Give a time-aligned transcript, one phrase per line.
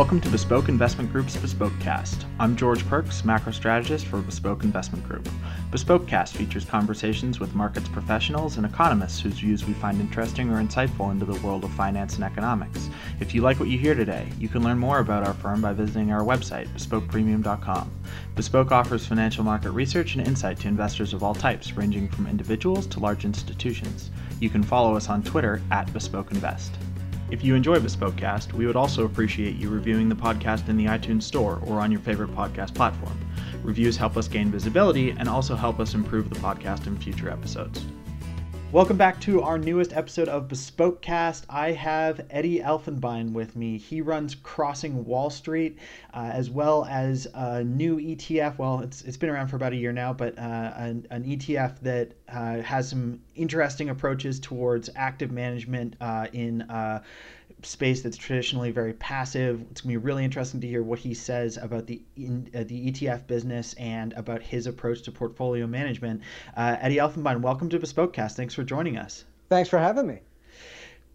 [0.00, 2.24] Welcome to Bespoke Investment Group's Bespokecast.
[2.38, 5.28] I'm George Pearkes, macro strategist for Bespoke Investment Group.
[5.70, 11.10] Bespokecast features conversations with markets professionals and economists whose views we find interesting or insightful
[11.10, 12.88] into the world of finance and economics.
[13.20, 15.74] If you like what you hear today, you can learn more about our firm by
[15.74, 17.90] visiting our website, bespokepremium.com.
[18.34, 22.86] Bespoke offers financial market research and insight to investors of all types, ranging from individuals
[22.86, 24.10] to large institutions.
[24.40, 26.72] You can follow us on Twitter at Bespoke Invest.
[27.30, 31.22] If you enjoy Bespokecast, we would also appreciate you reviewing the podcast in the iTunes
[31.22, 33.16] Store or on your favorite podcast platform.
[33.62, 37.86] Reviews help us gain visibility and also help us improve the podcast in future episodes.
[38.72, 41.42] Welcome back to our newest episode of Bespokecast.
[41.50, 43.76] I have Eddy Elfenbein with me.
[43.78, 45.76] He runs Crossing Wall Street,
[46.14, 48.58] uh, as well as a new ETF.
[48.58, 51.80] Well, it's, it's been around for about a year now, but uh, an, an, ETF
[51.80, 57.02] that uh, has some interesting approaches towards active management uh, in uh,
[57.62, 59.64] space that's traditionally very passive.
[59.70, 62.90] It's gonna be really interesting to hear what he says about the in, uh, the
[62.90, 66.22] ETF business and about his approach to portfolio management.
[66.56, 68.32] Uh, Eddy Elfenbein, welcome to Bespokecast.
[68.32, 69.24] Thanks for joining us.
[69.48, 70.20] Thanks for having me.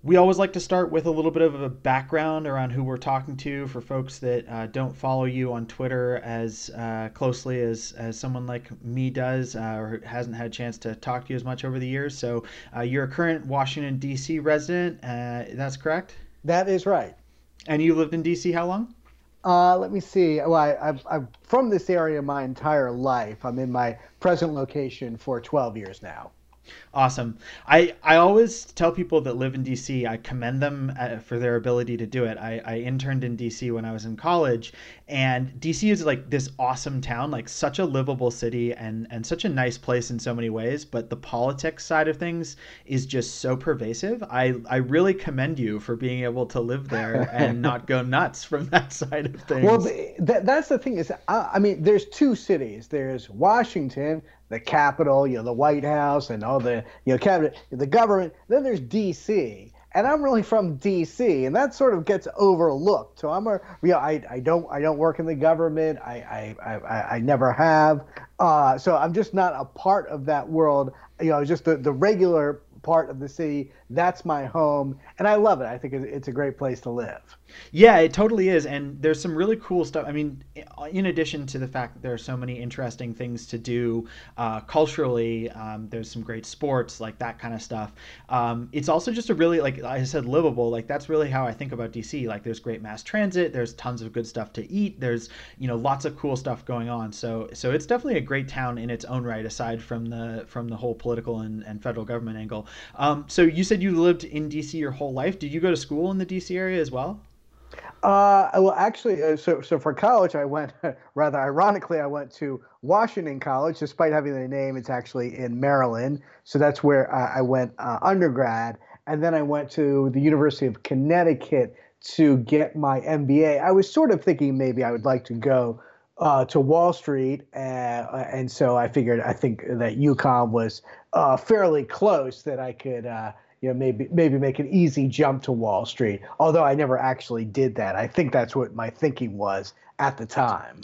[0.05, 2.97] We always like to start with a little bit of a background around who we're
[2.97, 7.91] talking to for folks that uh, don't follow you on Twitter as uh, closely as,
[7.93, 11.35] as someone like me does uh, or hasn't had a chance to talk to you
[11.35, 12.15] as much over the years.
[12.15, 12.43] So,
[12.75, 14.37] uh, you're a current Washington, D.C.
[14.37, 14.99] resident.
[15.03, 16.13] Uh, that's correct?
[16.45, 17.15] That is right.
[17.67, 18.93] And you lived in DC how long?
[19.43, 20.37] Uh, let me see.
[20.37, 23.43] Well, I, am from this area my entire life.
[23.43, 26.31] I'm in my present location for 12 years now.
[26.95, 27.37] Awesome.
[27.67, 31.57] I, I always tell people that live in DC, I commend them uh, for their
[31.57, 32.37] ability to do it.
[32.37, 34.71] I, I interned in DC when I was in college,
[35.09, 39.43] and DC is like this awesome town, like such a livable city and, and such
[39.43, 40.85] a nice place in so many ways.
[40.85, 42.55] But the politics side of things
[42.85, 44.23] is just so pervasive.
[44.23, 48.45] I, I really commend you for being able to live there and not go nuts
[48.45, 49.65] from that side of things.
[49.65, 49.79] Well,
[50.19, 52.87] that, that's the thing is, I, I mean, there's two cities.
[52.87, 57.57] There's Washington, the Capitol, you know, the White House, and all the you know cabinet,
[57.71, 58.33] the government.
[58.47, 59.71] Then there's D.C.
[59.93, 61.45] And I'm really from D.C.
[61.45, 63.19] and that sort of gets overlooked.
[63.19, 65.99] So I'm a, you know, I, I don't I don't work in the government.
[66.05, 68.01] I I, I, I never have.
[68.37, 70.91] Uh, so I'm just not a part of that world.
[71.21, 73.71] You know, just the, the regular part of the city.
[73.89, 75.65] That's my home, and I love it.
[75.65, 77.37] I think it's a great place to live.
[77.71, 80.05] Yeah, it totally is, and there's some really cool stuff.
[80.07, 80.43] I mean,
[80.91, 84.07] in addition to the fact that there are so many interesting things to do
[84.37, 87.93] uh, culturally, um, there's some great sports, like that kind of stuff.
[88.29, 90.69] Um, it's also just a really, like I said, livable.
[90.69, 92.27] Like that's really how I think about DC.
[92.27, 95.29] Like there's great mass transit, there's tons of good stuff to eat, there's
[95.59, 97.11] you know lots of cool stuff going on.
[97.11, 100.67] So so it's definitely a great town in its own right, aside from the from
[100.67, 102.67] the whole political and, and federal government angle.
[102.95, 105.39] Um, so you said you lived in DC your whole life.
[105.39, 107.19] Did you go to school in the DC area as well?
[108.05, 110.73] Uh, well, actually, uh, so so for college, I went
[111.15, 114.77] rather ironically, I went to Washington College, despite having the name.
[114.77, 118.77] It's actually in Maryland, so that's where I, I went uh, undergrad,
[119.07, 123.59] and then I went to the University of Connecticut to get my MBA.
[123.59, 125.81] I was sort of thinking maybe I would like to go
[126.19, 130.83] uh, to Wall Street, uh, and so I figured I think that UConn was
[131.13, 133.07] uh, fairly close that I could
[133.61, 136.21] you know maybe maybe make an easy jump to Wall Street.
[136.39, 137.95] Although I never actually did that.
[137.95, 140.81] I think that's what my thinking was at the time.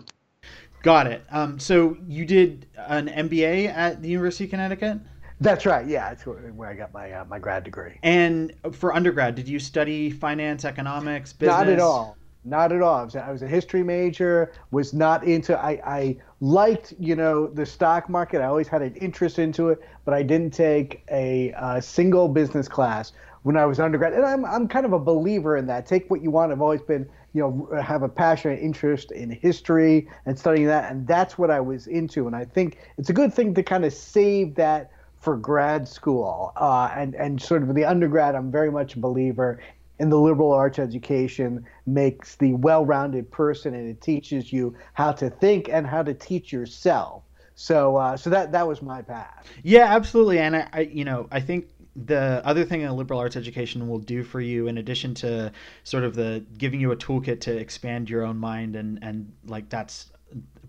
[0.84, 1.24] Got it.
[1.30, 5.00] Um, so you did an MBA at the University of Connecticut.
[5.40, 5.86] That's right.
[5.88, 7.98] Yeah, that's where I got my uh, my grad degree.
[8.04, 11.58] And for undergrad, did you study finance, economics, business?
[11.58, 12.18] Not at all.
[12.44, 12.96] Not at all.
[12.96, 14.52] I was, I was a history major.
[14.72, 15.57] Was not into.
[15.57, 18.41] I, I liked you know the stock market.
[18.41, 22.68] I always had an interest into it, but I didn't take a, a single business
[22.68, 23.12] class
[23.44, 24.13] when I was undergrad.
[24.13, 25.85] And I'm I'm kind of a believer in that.
[25.85, 26.51] Take what you want.
[26.51, 31.06] I've always been you know have a passionate interest in history and studying that, and
[31.06, 32.25] that's what I was into.
[32.25, 34.89] And I think it's a good thing to kind of save that
[35.19, 38.33] for grad school uh, and and sort of the undergrad.
[38.33, 39.60] I'm very much a believer
[40.01, 45.30] and the liberal arts education makes the well-rounded person and it teaches you how to
[45.30, 47.24] think and how to teach yourself.
[47.53, 49.48] So uh, so that that was my path.
[49.62, 50.39] Yeah absolutely.
[50.39, 54.00] And I, I you know i think the other thing a liberal arts education will
[54.00, 55.51] do for you in addition to
[55.83, 59.69] sort of the giving you a toolkit to expand your own mind and and like
[59.69, 60.12] that's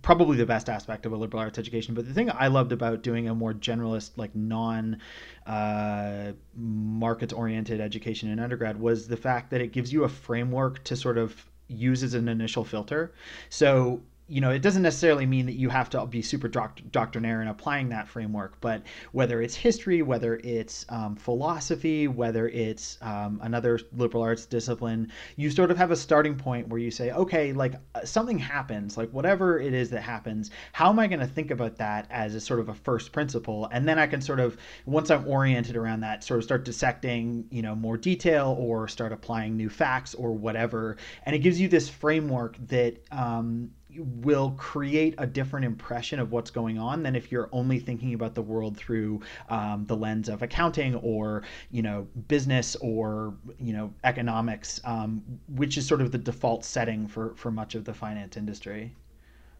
[0.03, 1.95] probably the best aspect of a liberal arts education.
[1.95, 4.99] But the thing I loved about doing a more generalist, like non
[5.47, 10.83] uh, markets oriented education in undergrad was the fact that it gives you a framework
[10.85, 13.13] to sort of use as an initial filter.
[13.49, 17.43] So you know, it doesn't necessarily mean that you have to be super doct- doctrinaire
[17.43, 23.41] in applying that framework, but whether it's history, whether it's um, philosophy, whether it's um,
[23.43, 27.53] another liberal arts discipline, you sort of have a starting point where you say, okay,
[27.53, 31.27] like uh, something happens, like whatever it is that happens, how am I going to
[31.27, 33.69] think about that as a sort of a first principle?
[33.73, 37.45] And then I can sort of, once I'm oriented around that, sort of start dissecting,
[37.51, 40.97] you know, more detail or start applying new facts or whatever.
[41.27, 46.51] And it gives you this framework that, um, will create a different impression of what's
[46.51, 50.43] going on than if you're only thinking about the world through um, the lens of
[50.43, 55.23] accounting or you know business or you know economics, um,
[55.55, 58.95] which is sort of the default setting for for much of the finance industry.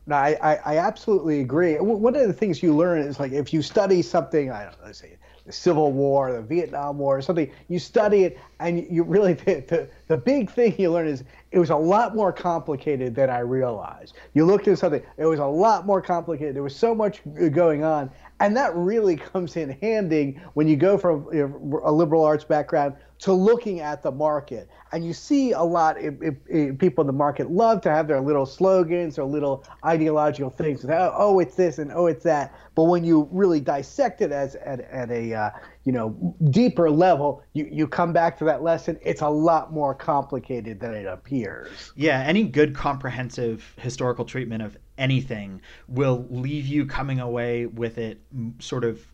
[0.07, 1.77] No, I, I, I absolutely agree.
[1.77, 4.87] One of the things you learn is like if you study something, I don't know,
[4.87, 7.51] let's say the Civil War, the Vietnam War, or something.
[7.69, 11.59] You study it, and you really the, the, the big thing you learn is it
[11.59, 14.15] was a lot more complicated than I realized.
[14.33, 16.57] You looked at something, it was a lot more complicated.
[16.57, 17.21] There was so much
[17.53, 18.11] going on,
[18.43, 22.43] and that really comes in handy when you go from you know, a liberal arts
[22.43, 24.69] background to looking at the market.
[24.91, 29.17] And you see a lot people in the market love to have their little slogans
[29.17, 30.85] or little ideological things.
[30.89, 32.53] Oh, it's this and oh, it's that.
[32.75, 35.51] But when you really dissect it as at, at a uh,
[35.85, 38.99] you know deeper level, you, you come back to that lesson.
[39.03, 41.93] It's a lot more complicated than it appears.
[41.95, 48.21] Yeah, any good comprehensive historical treatment of anything will leave you coming away with it
[48.61, 49.05] sort of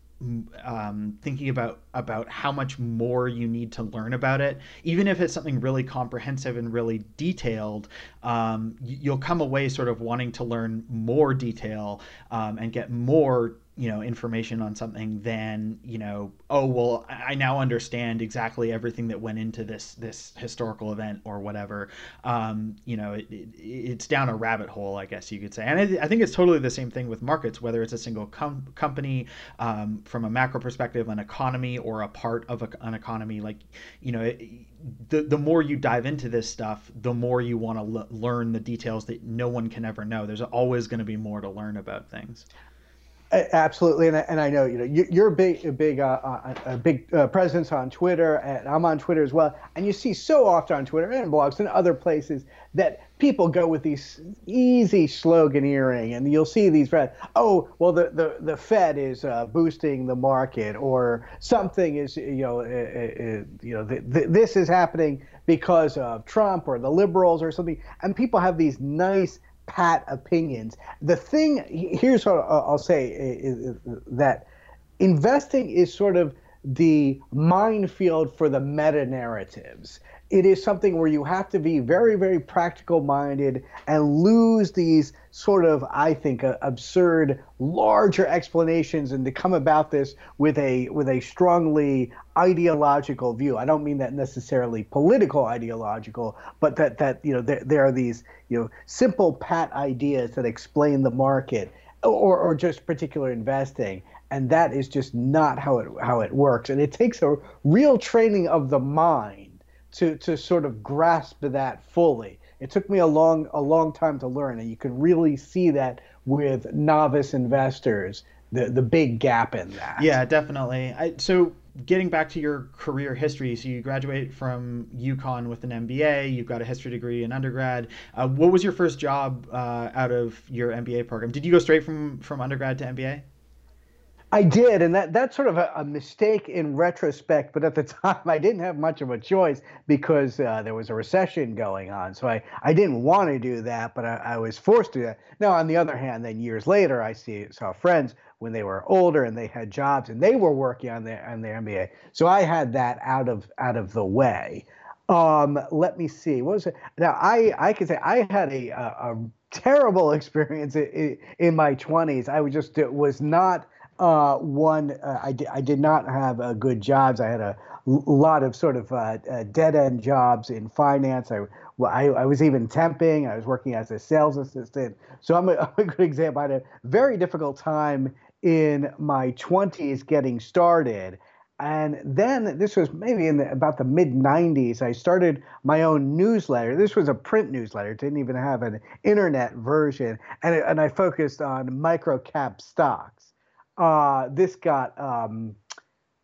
[0.63, 5.21] um, thinking about about how much more you need to learn about it, even if
[5.21, 7.87] it's something really comprehensive and really detailed,
[8.23, 12.01] um, you'll come away sort of wanting to learn more detail
[12.31, 17.33] um, and get more you know information on something than you know oh well i
[17.33, 21.87] now understand exactly everything that went into this this historical event or whatever.
[22.25, 25.63] Um, you know it, it, it's down a rabbit hole i guess you could say.
[25.63, 28.25] And I, I think it's totally the same thing with markets whether it's a single
[28.25, 29.27] com- company
[29.59, 33.39] um, from a macro perspective an economy or a part of a, an economy.
[33.39, 33.59] Like
[34.01, 34.41] you know it,
[35.09, 38.51] the, the more you dive into this stuff the more you want to l- learn
[38.51, 40.25] the details that no one can ever know.
[40.25, 42.45] There's always going to be more to learn about things
[43.31, 46.53] Absolutely, and I, and I know you know you're a big, a big, uh, uh,
[46.65, 49.55] a big uh, presence on Twitter, and I'm on Twitter as well.
[49.75, 53.67] And you see so often on Twitter and blogs and other places that people go
[53.67, 56.91] with these easy sloganeering, and you'll see these.
[56.91, 62.17] Red oh, well, the the, the Fed is uh, boosting the market, or something is
[62.17, 66.79] you know uh, uh, you know th- th- this is happening because of Trump or
[66.79, 69.39] the liberals or something, and people have these nice
[69.69, 70.75] pat opinions.
[71.01, 73.77] The thing here's what I'll say is
[74.07, 74.47] that
[74.99, 81.23] investing is sort of the minefield for the meta narratives it is something where you
[81.23, 86.57] have to be very, very practical minded and lose these sort of, I think, uh,
[86.61, 93.57] absurd, larger explanations and to come about this with a with a strongly ideological view.
[93.57, 97.91] I don't mean that necessarily political ideological, but that that you know there, there are
[97.91, 101.73] these you know simple pat ideas that explain the market
[102.03, 106.69] or, or just particular investing and that is just not how it how it works
[106.69, 109.48] and it takes a real training of the mind
[109.93, 112.39] to to sort of grasp that fully.
[112.59, 115.71] It took me a long a long time to learn, and you can really see
[115.71, 118.23] that with novice investors.
[118.51, 119.99] The the big gap in that.
[120.01, 120.93] Yeah, definitely.
[120.97, 121.53] I, so
[121.85, 126.33] getting back to your career history, so you graduate from UConn with an MBA.
[126.33, 127.87] You've got a history degree in undergrad.
[128.15, 131.31] Uh, what was your first job uh, out of your MBA program?
[131.31, 133.21] Did you go straight from from undergrad to MBA?
[134.31, 137.51] I did, and that that's sort of a, a, mistake in retrospect.
[137.51, 140.91] But at the time, I didn't have much of a choice because uh, there was
[140.91, 142.13] a recession going on.
[142.13, 145.05] So I, I didn't want to do that, but I, I, was forced to do
[145.05, 145.19] that.
[145.39, 148.83] Now, on the other hand, then years later, I see saw friends when they were
[148.85, 151.89] older and they had jobs and they were working on their on their MBA.
[152.13, 154.65] So I had that out of out of the way.
[155.07, 156.43] Um, let me see.
[156.43, 156.75] What was it?
[156.99, 159.17] Now I I can say I had a a, a
[159.49, 162.29] terrible experience in, in my 20s.
[162.29, 163.67] I was just it was not
[163.99, 167.19] uh, one, uh, I, di- I did not have uh, good jobs.
[167.19, 171.31] I had a lot of sort of uh, uh, dead end jobs in finance.
[171.31, 171.41] I,
[171.77, 173.29] well, I, I, was even temping.
[173.29, 174.97] I was working as a sales assistant.
[175.21, 176.39] So I'm a, I'm a good example.
[176.39, 181.17] I had a very difficult time in my 20s getting started.
[181.61, 184.81] And then this was maybe in the, about the mid 90s.
[184.81, 186.77] I started my own newsletter.
[186.77, 190.17] This was a print newsletter, didn't even have an internet version.
[190.41, 193.18] And, it, and I focused on micro cap stocks
[193.79, 195.55] uh, this got um,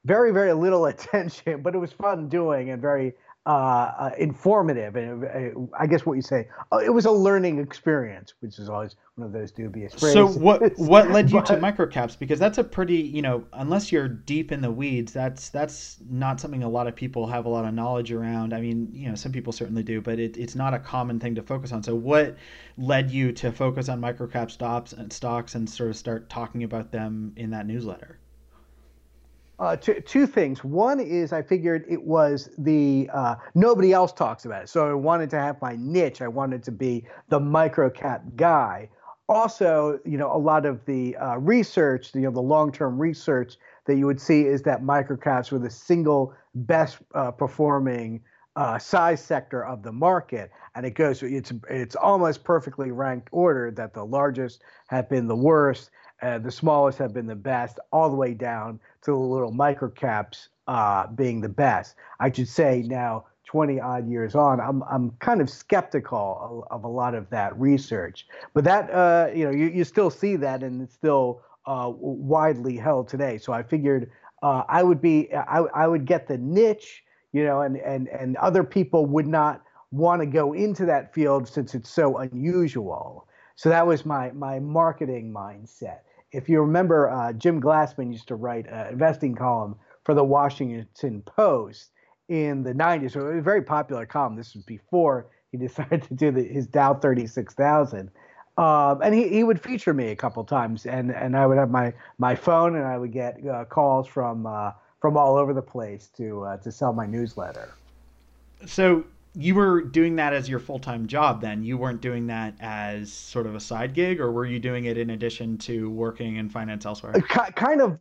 [0.06, 3.14] very, very little attention, but it was fun doing and very
[3.46, 7.60] uh, uh, informative and uh, I guess what you say uh, it was a learning
[7.60, 10.14] experience, which is always one of those dubious phrases.
[10.14, 12.18] So what what led you but, to microcaps?
[12.18, 16.40] Because that's a pretty you know unless you're deep in the weeds, that's that's not
[16.40, 18.52] something a lot of people have a lot of knowledge around.
[18.52, 21.36] I mean, you know, some people certainly do, but it, it's not a common thing
[21.36, 21.84] to focus on.
[21.84, 22.38] So what
[22.78, 26.92] led you to focus on microcap stocks and stocks and sort of start talking about
[26.92, 28.18] them in that newsletter?
[29.58, 30.64] Uh, two, two things.
[30.64, 34.94] One is I figured it was the uh, nobody else talks about it, so I
[34.94, 36.22] wanted to have my niche.
[36.22, 38.90] I wanted to be the microcap guy.
[39.30, 43.96] Also, you know, a lot of the uh, research, you know, the long-term research that
[43.96, 48.22] you would see is that microcaps were the single best uh, performing
[48.56, 51.24] uh, size sector of the market, and it goes.
[51.24, 55.92] It's it's almost perfectly ranked order that the largest have been the worst,
[56.22, 59.90] uh, the smallest have been the best, all the way down to the little micro
[59.90, 61.96] caps uh, being the best.
[62.20, 66.84] I should say now, 20 odd years on, I'm I'm kind of skeptical of, of
[66.84, 68.28] a lot of that research.
[68.54, 72.76] But that uh, you know, you, you still see that, and it's still uh, widely
[72.76, 73.38] held today.
[73.38, 74.10] So I figured
[74.42, 77.04] uh, I would be I, I would get the niche,
[77.34, 81.48] you know, and and and other people would not want to go into that field
[81.48, 83.28] since it's so unusual.
[83.56, 86.00] So that was my my marketing mindset.
[86.36, 91.22] If you remember, uh, Jim Glassman used to write an investing column for the Washington
[91.26, 91.92] Post
[92.28, 93.12] in the 90s.
[93.12, 94.36] So it was a very popular column.
[94.36, 98.12] This was before he decided to do the, his Dow 36,000.
[98.58, 101.70] Um, and he, he would feature me a couple times, and, and I would have
[101.70, 105.62] my, my phone, and I would get uh, calls from uh, from all over the
[105.62, 107.70] place to uh, to sell my newsletter.
[108.66, 109.04] So
[109.36, 111.64] you were doing that as your full-time job then.
[111.64, 114.98] You weren't doing that as sort of a side gig or were you doing it
[114.98, 117.14] in addition to working in finance elsewhere?
[117.16, 118.00] Uh, kind of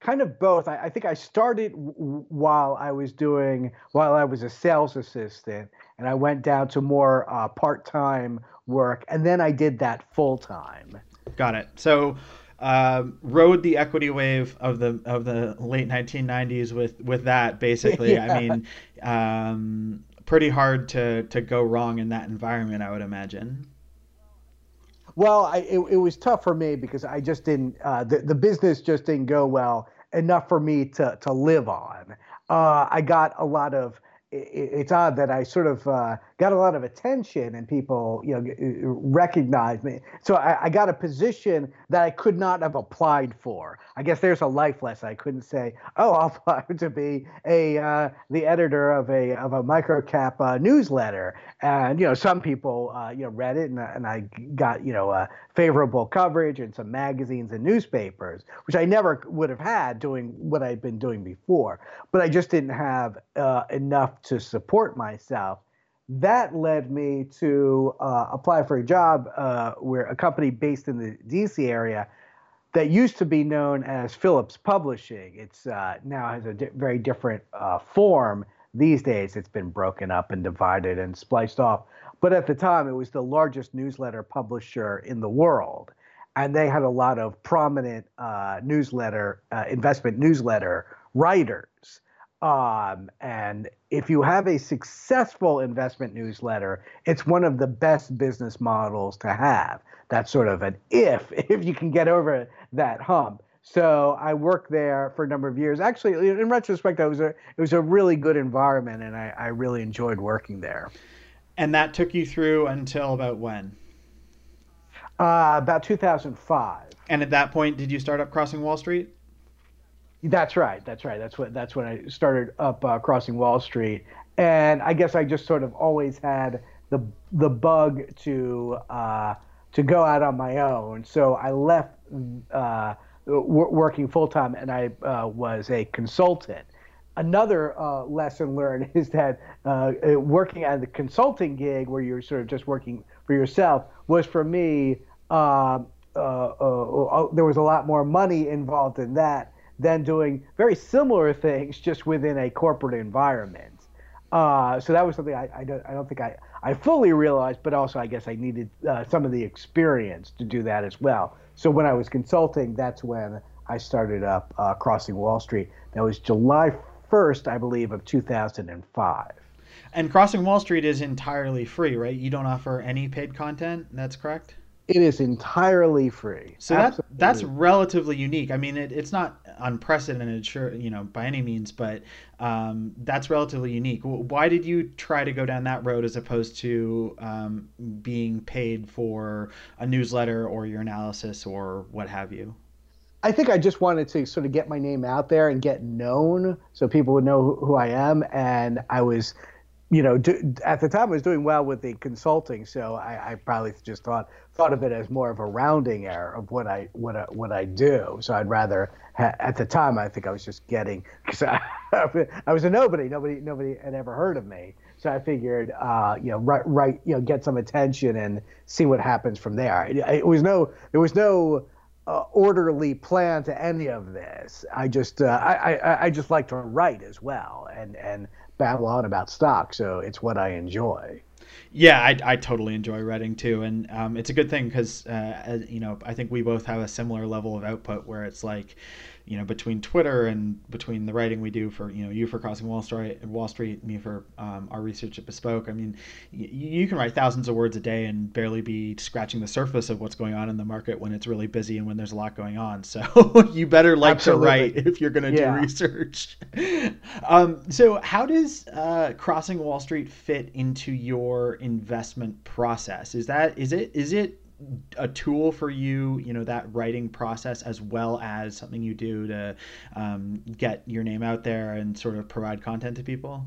[0.00, 0.66] kind of both.
[0.68, 4.96] I, I think i started w- while i was doing while i was a sales
[4.96, 10.12] assistant and i went down to more uh, part-time work and then i did that
[10.14, 11.00] full-time.
[11.36, 11.68] Got it.
[11.76, 12.16] So
[12.58, 18.12] uh, rode the equity wave of the of the late 1990s with with that basically.
[18.14, 18.34] Yeah.
[18.34, 18.66] i mean
[19.02, 23.66] um, pretty hard to to go wrong in that environment, I would imagine.
[25.14, 28.34] Well, I, it, it was tough for me because I just didn't uh, the the
[28.34, 32.16] business just didn't go well enough for me to to live on.
[32.48, 34.00] Uh, I got a lot of
[34.32, 38.34] it's odd that I sort of uh, got a lot of attention and people, you
[38.34, 40.00] know, uh, recognized me.
[40.22, 43.78] So I, I, got a position that I could not have applied for.
[43.94, 45.10] I guess there's a life lesson.
[45.10, 49.52] I couldn't say, "Oh, I'll apply to be a uh, the editor of a of
[49.52, 53.78] a microcap uh, newsletter." And you know, some people, uh, you know, read it, and,
[53.78, 54.20] and I
[54.54, 59.50] got you know uh, favorable coverage in some magazines and newspapers, which I never would
[59.50, 61.80] have had doing what I'd been doing before.
[62.12, 63.18] But I just didn't have
[63.70, 65.60] enough to support myself.
[66.08, 70.98] That led me to uh, apply for a job uh, where a company based in
[70.98, 72.08] the DC area
[72.74, 75.34] that used to be known as Phillips Publishing.
[75.36, 79.36] It's uh, now has a di- very different uh, form these days.
[79.36, 81.82] It's been broken up and divided and spliced off.
[82.20, 85.90] But at the time, it was the largest newsletter publisher in the world.
[86.36, 92.00] And they had a lot of prominent uh, newsletter, uh, investment newsletter writers.
[92.42, 98.60] Um, and if you have a successful investment newsletter, it's one of the best business
[98.60, 99.80] models to have.
[100.08, 103.42] That's sort of an if, if you can get over that hump.
[103.62, 105.78] So I worked there for a number of years.
[105.78, 109.46] Actually, in retrospect, it was a it was a really good environment, and I, I
[109.46, 110.90] really enjoyed working there.
[111.56, 113.76] And that took you through until about when?
[115.20, 116.88] Uh, about 2005.
[117.08, 119.10] And at that point, did you start up Crossing Wall Street?
[120.22, 120.84] That's right.
[120.84, 121.18] That's right.
[121.18, 121.52] That's what.
[121.52, 124.04] That's when I started up uh, crossing Wall Street,
[124.36, 129.34] and I guess I just sort of always had the the bug to uh,
[129.72, 131.02] to go out on my own.
[131.04, 131.96] So I left
[132.52, 132.94] uh,
[133.26, 136.64] w- working full time, and I uh, was a consultant.
[137.16, 142.42] Another uh, lesson learned is that uh, working at the consulting gig, where you're sort
[142.42, 144.98] of just working for yourself, was for me.
[145.30, 149.52] there was a lot more money involved in that
[149.82, 153.82] than doing very similar things just within a corporate environment.
[154.30, 157.58] Uh, so that was something I, I, don't, I don't think I, I fully realized,
[157.62, 161.00] but also I guess I needed uh, some of the experience to do that as
[161.00, 161.36] well.
[161.54, 165.68] So when I was consulting, that's when I started up uh, Crossing Wall Street.
[165.92, 166.72] That was July
[167.10, 169.32] 1st, I believe, of 2005.
[169.94, 172.16] And Crossing Wall Street is entirely free, right?
[172.16, 173.86] You don't offer any paid content.
[173.92, 174.54] That's correct.
[174.88, 176.56] It is entirely free.
[176.58, 178.50] So that that's relatively unique.
[178.50, 182.02] I mean, it, it's not unprecedented, sure, you know, by any means, but
[182.40, 184.00] um, that's relatively unique.
[184.02, 187.68] Why did you try to go down that road as opposed to um,
[188.02, 192.54] being paid for a newsletter or your analysis or what have you?
[193.22, 195.84] I think I just wanted to sort of get my name out there and get
[195.84, 198.24] known so people would know who, who I am.
[198.32, 199.34] And I was
[199.92, 203.32] you know, do, at the time I was doing well with the consulting, so I,
[203.32, 206.66] I, probably just thought thought of it as more of a rounding error of what
[206.66, 208.16] I what I, what I do.
[208.22, 211.60] So I'd rather ha- at the time I think I was just getting because I,
[212.46, 214.74] I was a nobody, nobody nobody had ever heard of me.
[214.96, 218.86] So I figured, uh, you know, right, right, you know, get some attention and see
[218.86, 219.84] what happens from there.
[219.84, 221.66] It, it was no, there was no
[222.06, 224.64] uh, orderly plan to any of this.
[224.74, 228.28] I just, uh, I, I, I just like to write as well, and and
[228.62, 231.20] babble on about stock, so it's what I enjoy.
[231.72, 235.62] Yeah, I, I totally enjoy writing too, and um, it's a good thing because uh,
[235.68, 238.76] you know I think we both have a similar level of output where it's like
[239.24, 242.38] you know between Twitter and between the writing we do for you know you for
[242.38, 245.68] Crossing Wall Street, Wall Street, me for um, our research at Bespoke.
[245.68, 245.96] I mean,
[246.32, 249.90] y- you can write thousands of words a day and barely be scratching the surface
[249.90, 252.16] of what's going on in the market when it's really busy and when there's a
[252.16, 252.82] lot going on.
[252.92, 254.44] So you better like Absolutely.
[254.44, 255.54] to write if you're going to yeah.
[255.54, 256.36] do research.
[257.26, 263.14] um, so how does uh, Crossing Wall Street fit into your investment process?
[263.14, 264.41] Is that is it is it
[264.96, 269.26] a tool for you, you know, that writing process as well as something you do
[269.26, 269.56] to
[269.96, 273.46] um, get your name out there and sort of provide content to people?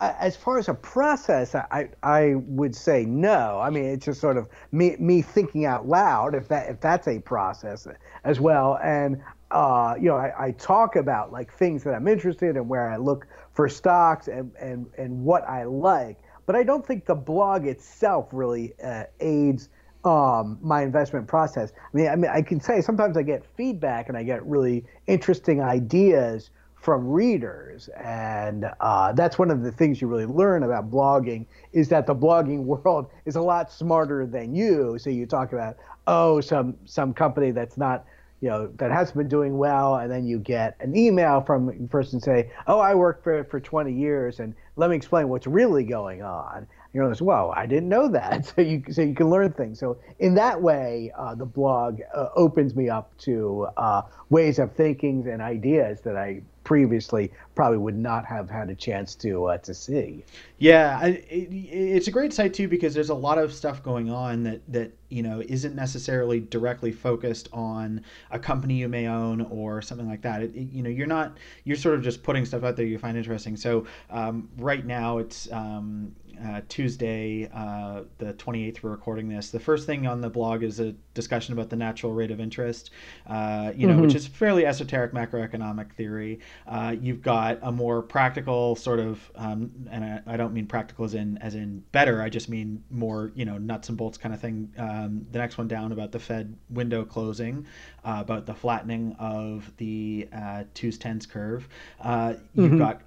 [0.00, 3.60] As far as a process, I, I would say no.
[3.60, 7.06] I mean, it's just sort of me, me thinking out loud, if that if that's
[7.06, 7.86] a process
[8.24, 8.80] as well.
[8.82, 12.88] And uh, you know, I, I talk about like things that I'm interested in, where
[12.88, 16.18] I look for stocks and and and what I like.
[16.46, 19.68] But I don't think the blog itself really uh, aids
[20.04, 21.72] um, my investment process.
[21.76, 24.84] I mean, I mean, I can say sometimes I get feedback and I get really
[25.06, 30.90] interesting ideas from readers, and uh, that's one of the things you really learn about
[30.90, 34.98] blogging is that the blogging world is a lot smarter than you.
[34.98, 38.04] So you talk about oh, some some company that's not
[38.40, 41.86] you know that hasn't been doing well and then you get an email from a
[41.86, 45.84] person say oh i worked for for 20 years and let me explain what's really
[45.84, 48.46] going on you know, well, I didn't know that.
[48.54, 49.78] So you so you can learn things.
[49.78, 54.72] So in that way, uh, the blog uh, opens me up to uh, ways of
[54.72, 59.58] thinking and ideas that I previously probably would not have had a chance to uh,
[59.58, 60.24] to see.
[60.58, 64.42] Yeah, it, it's a great site too because there's a lot of stuff going on
[64.44, 69.82] that that you know isn't necessarily directly focused on a company you may own or
[69.82, 70.42] something like that.
[70.42, 72.98] It, it, you know, you're not you're sort of just putting stuff out there you
[72.98, 73.56] find interesting.
[73.56, 79.50] So um, right now it's um, uh, Tuesday, uh, the 28th, we're recording this.
[79.50, 82.90] The first thing on the blog is a discussion about the natural rate of interest,
[83.26, 84.02] uh, you know, mm-hmm.
[84.02, 86.40] which is fairly esoteric macroeconomic theory.
[86.66, 91.04] Uh, you've got a more practical sort of, um, and I, I, don't mean practical
[91.04, 92.22] as in as in better.
[92.22, 94.72] I just mean more, you know, nuts and bolts kind of thing.
[94.78, 97.66] Um, the next one down about the Fed window closing,
[98.04, 101.68] uh, about the flattening of the uh, twos tens curve.
[102.04, 102.78] you've mm-hmm.
[102.78, 103.02] got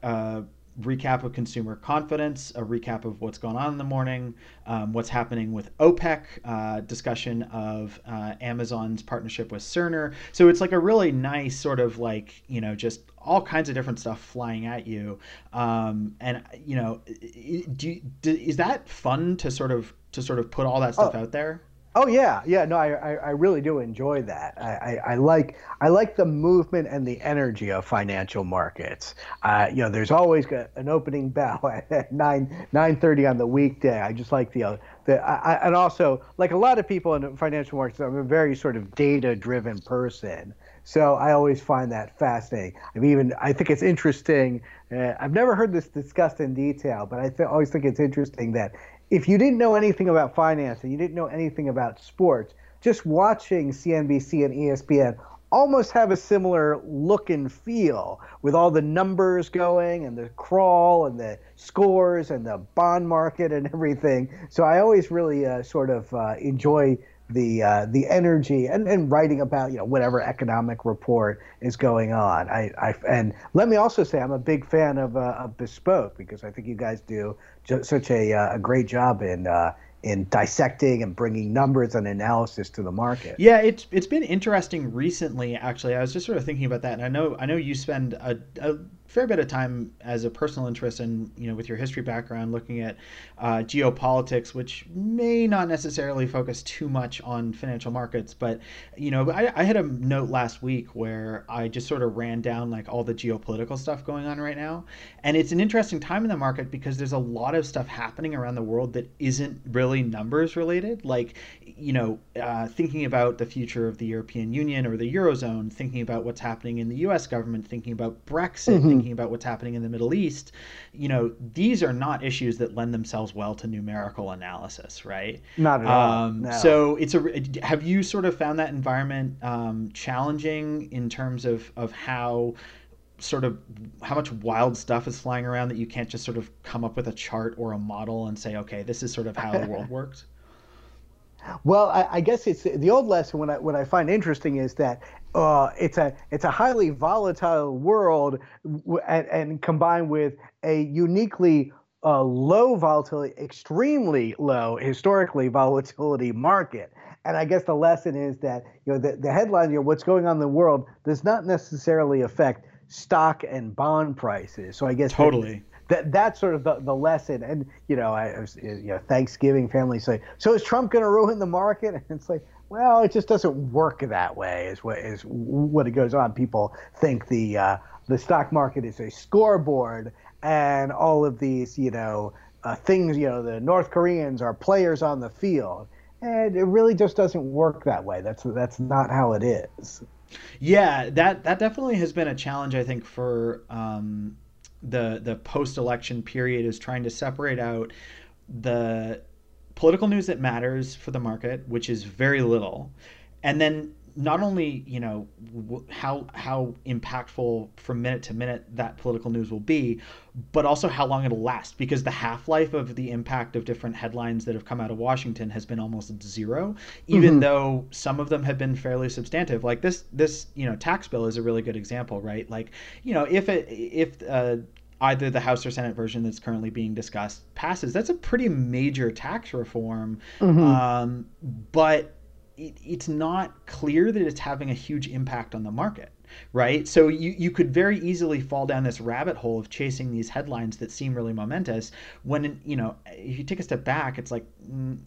[0.82, 4.34] recap of consumer confidence, a recap of what's going on in the morning,
[4.66, 10.14] um, what's happening with OPEC, uh, discussion of uh, Amazon's partnership with Cerner.
[10.32, 13.76] So it's like a really nice sort of like, you know, just all kinds of
[13.76, 15.20] different stuff flying at you.
[15.54, 17.02] Um, and, you know,
[17.76, 21.12] do, do, is that fun to sort of to sort of put all that stuff
[21.14, 21.20] oh.
[21.20, 21.62] out there?
[21.98, 22.66] Oh yeah, yeah.
[22.66, 24.56] No, I, I, I really do enjoy that.
[24.62, 29.16] I, I, I, like I like the movement and the energy of financial markets.
[29.44, 34.02] Uh, you know, there's always an opening bell at nine nine thirty on the weekday.
[34.02, 37.38] I just like the uh, the I, and also like a lot of people in
[37.38, 38.02] financial markets.
[38.02, 40.54] I'm a very sort of data driven person.
[40.84, 42.80] So I always find that fascinating.
[42.96, 44.62] I've even I think it's interesting.
[44.92, 48.52] Uh, I've never heard this discussed in detail, but I th- always think it's interesting
[48.52, 48.74] that
[49.10, 53.06] if you didn't know anything about finance and you didn't know anything about sports, just
[53.06, 55.18] watching CNBC and ESPN
[55.52, 61.06] almost have a similar look and feel with all the numbers going and the crawl
[61.06, 64.30] and the scores and the bond market and everything.
[64.50, 66.98] So I always really uh, sort of uh, enjoy
[67.30, 72.14] the uh, the energy and, and writing about you know whatever economic report is going
[72.14, 72.50] on.
[72.50, 76.18] I, I and let me also say I'm a big fan of, uh, of Bespoke
[76.18, 77.36] because I think you guys do
[77.82, 82.70] such a, uh, a great job in uh, in dissecting and bringing numbers and analysis
[82.70, 83.36] to the market.
[83.40, 85.56] Yeah, it's it's been interesting recently.
[85.56, 87.74] Actually, I was just sort of thinking about that, and I know I know you
[87.74, 88.78] spend a, a
[89.16, 92.52] fair bit of time as a personal interest and you know with your history background
[92.52, 92.98] looking at
[93.38, 98.60] uh, geopolitics, which may not necessarily focus too much on financial markets, but
[98.98, 102.42] you know I, I had a note last week where I just sort of ran
[102.42, 104.84] down like all the geopolitical stuff going on right now,
[105.24, 108.36] and it's an interesting time in the market because there's a lot of stuff happening
[108.36, 113.46] around the world that isn't really numbers related, like you know uh, thinking about the
[113.46, 117.28] future of the European Union or the eurozone, thinking about what's happening in the U.S.
[117.28, 119.05] government, thinking about Brexit, mm-hmm.
[119.06, 120.52] Thinking about what's happening in the Middle East,
[120.92, 125.42] you know, these are not issues that lend themselves well to numerical analysis, right?
[125.58, 126.12] Not at all.
[126.12, 126.52] Um, no.
[126.52, 127.24] So it's a.
[127.62, 132.56] Have you sort of found that environment um, challenging in terms of of how?
[133.18, 133.58] sort of
[134.02, 136.98] how much wild stuff is flying around that you can't just sort of come up
[136.98, 139.66] with a chart or a model and say okay this is sort of how the
[139.68, 140.26] world works
[141.64, 143.40] well, I, I, guess it's the old lesson.
[143.40, 145.02] What I what I find interesting is that
[145.34, 148.40] uh, it's a it's a highly volatile world,
[149.08, 151.72] and, and combined with a uniquely
[152.04, 156.92] uh, low volatility, extremely low historically volatility market.
[157.26, 160.04] And I guess the lesson is that you know the, the headline, you know, what's
[160.04, 164.78] going on in the world does not necessarily affect stock and bond prices.
[164.78, 167.44] So I guess totally that that's sort of the, the lesson.
[167.44, 171.10] And you know, I was, you know, Thanksgiving family say, so is Trump going to
[171.10, 171.96] ruin the market?
[171.96, 174.68] And it's like, well, it just doesn't work that way.
[174.68, 176.34] Is what is what it goes on.
[176.34, 181.92] People think the uh, the stock market is a scoreboard, and all of these, you
[181.92, 183.18] know, uh, things.
[183.18, 185.88] You know, the North Koreans are players on the field,
[186.22, 188.22] and it really just doesn't work that way.
[188.22, 190.04] That's that's not how it is.
[190.60, 194.38] Yeah, that that definitely has been a challenge, I think, for um,
[194.90, 197.92] the the post election period is trying to separate out
[198.62, 199.22] the
[199.76, 202.92] political news that matters for the market, which is very little,
[203.44, 205.28] and then not only you know
[205.90, 210.00] how how impactful from minute to minute that political news will be
[210.52, 214.46] but also how long it'll last because the half-life of the impact of different headlines
[214.46, 216.76] that have come out of Washington has been almost zero
[217.08, 217.40] even mm-hmm.
[217.42, 221.26] though some of them have been fairly substantive like this this you know tax bill
[221.26, 222.72] is a really good example right like
[223.04, 224.56] you know if it if uh,
[225.02, 229.12] either the House or Senate version that's currently being discussed passes, that's a pretty major
[229.12, 230.20] tax reform.
[230.40, 230.64] Mm-hmm.
[230.64, 231.26] Um,
[231.72, 232.15] but
[232.58, 236.12] it, it's not clear that it's having a huge impact on the market
[236.54, 236.88] right?
[236.88, 240.78] So you, you could very easily fall down this rabbit hole of chasing these headlines
[240.78, 241.92] that seem really momentous
[242.24, 244.98] when you know if you take a step back it's like mm,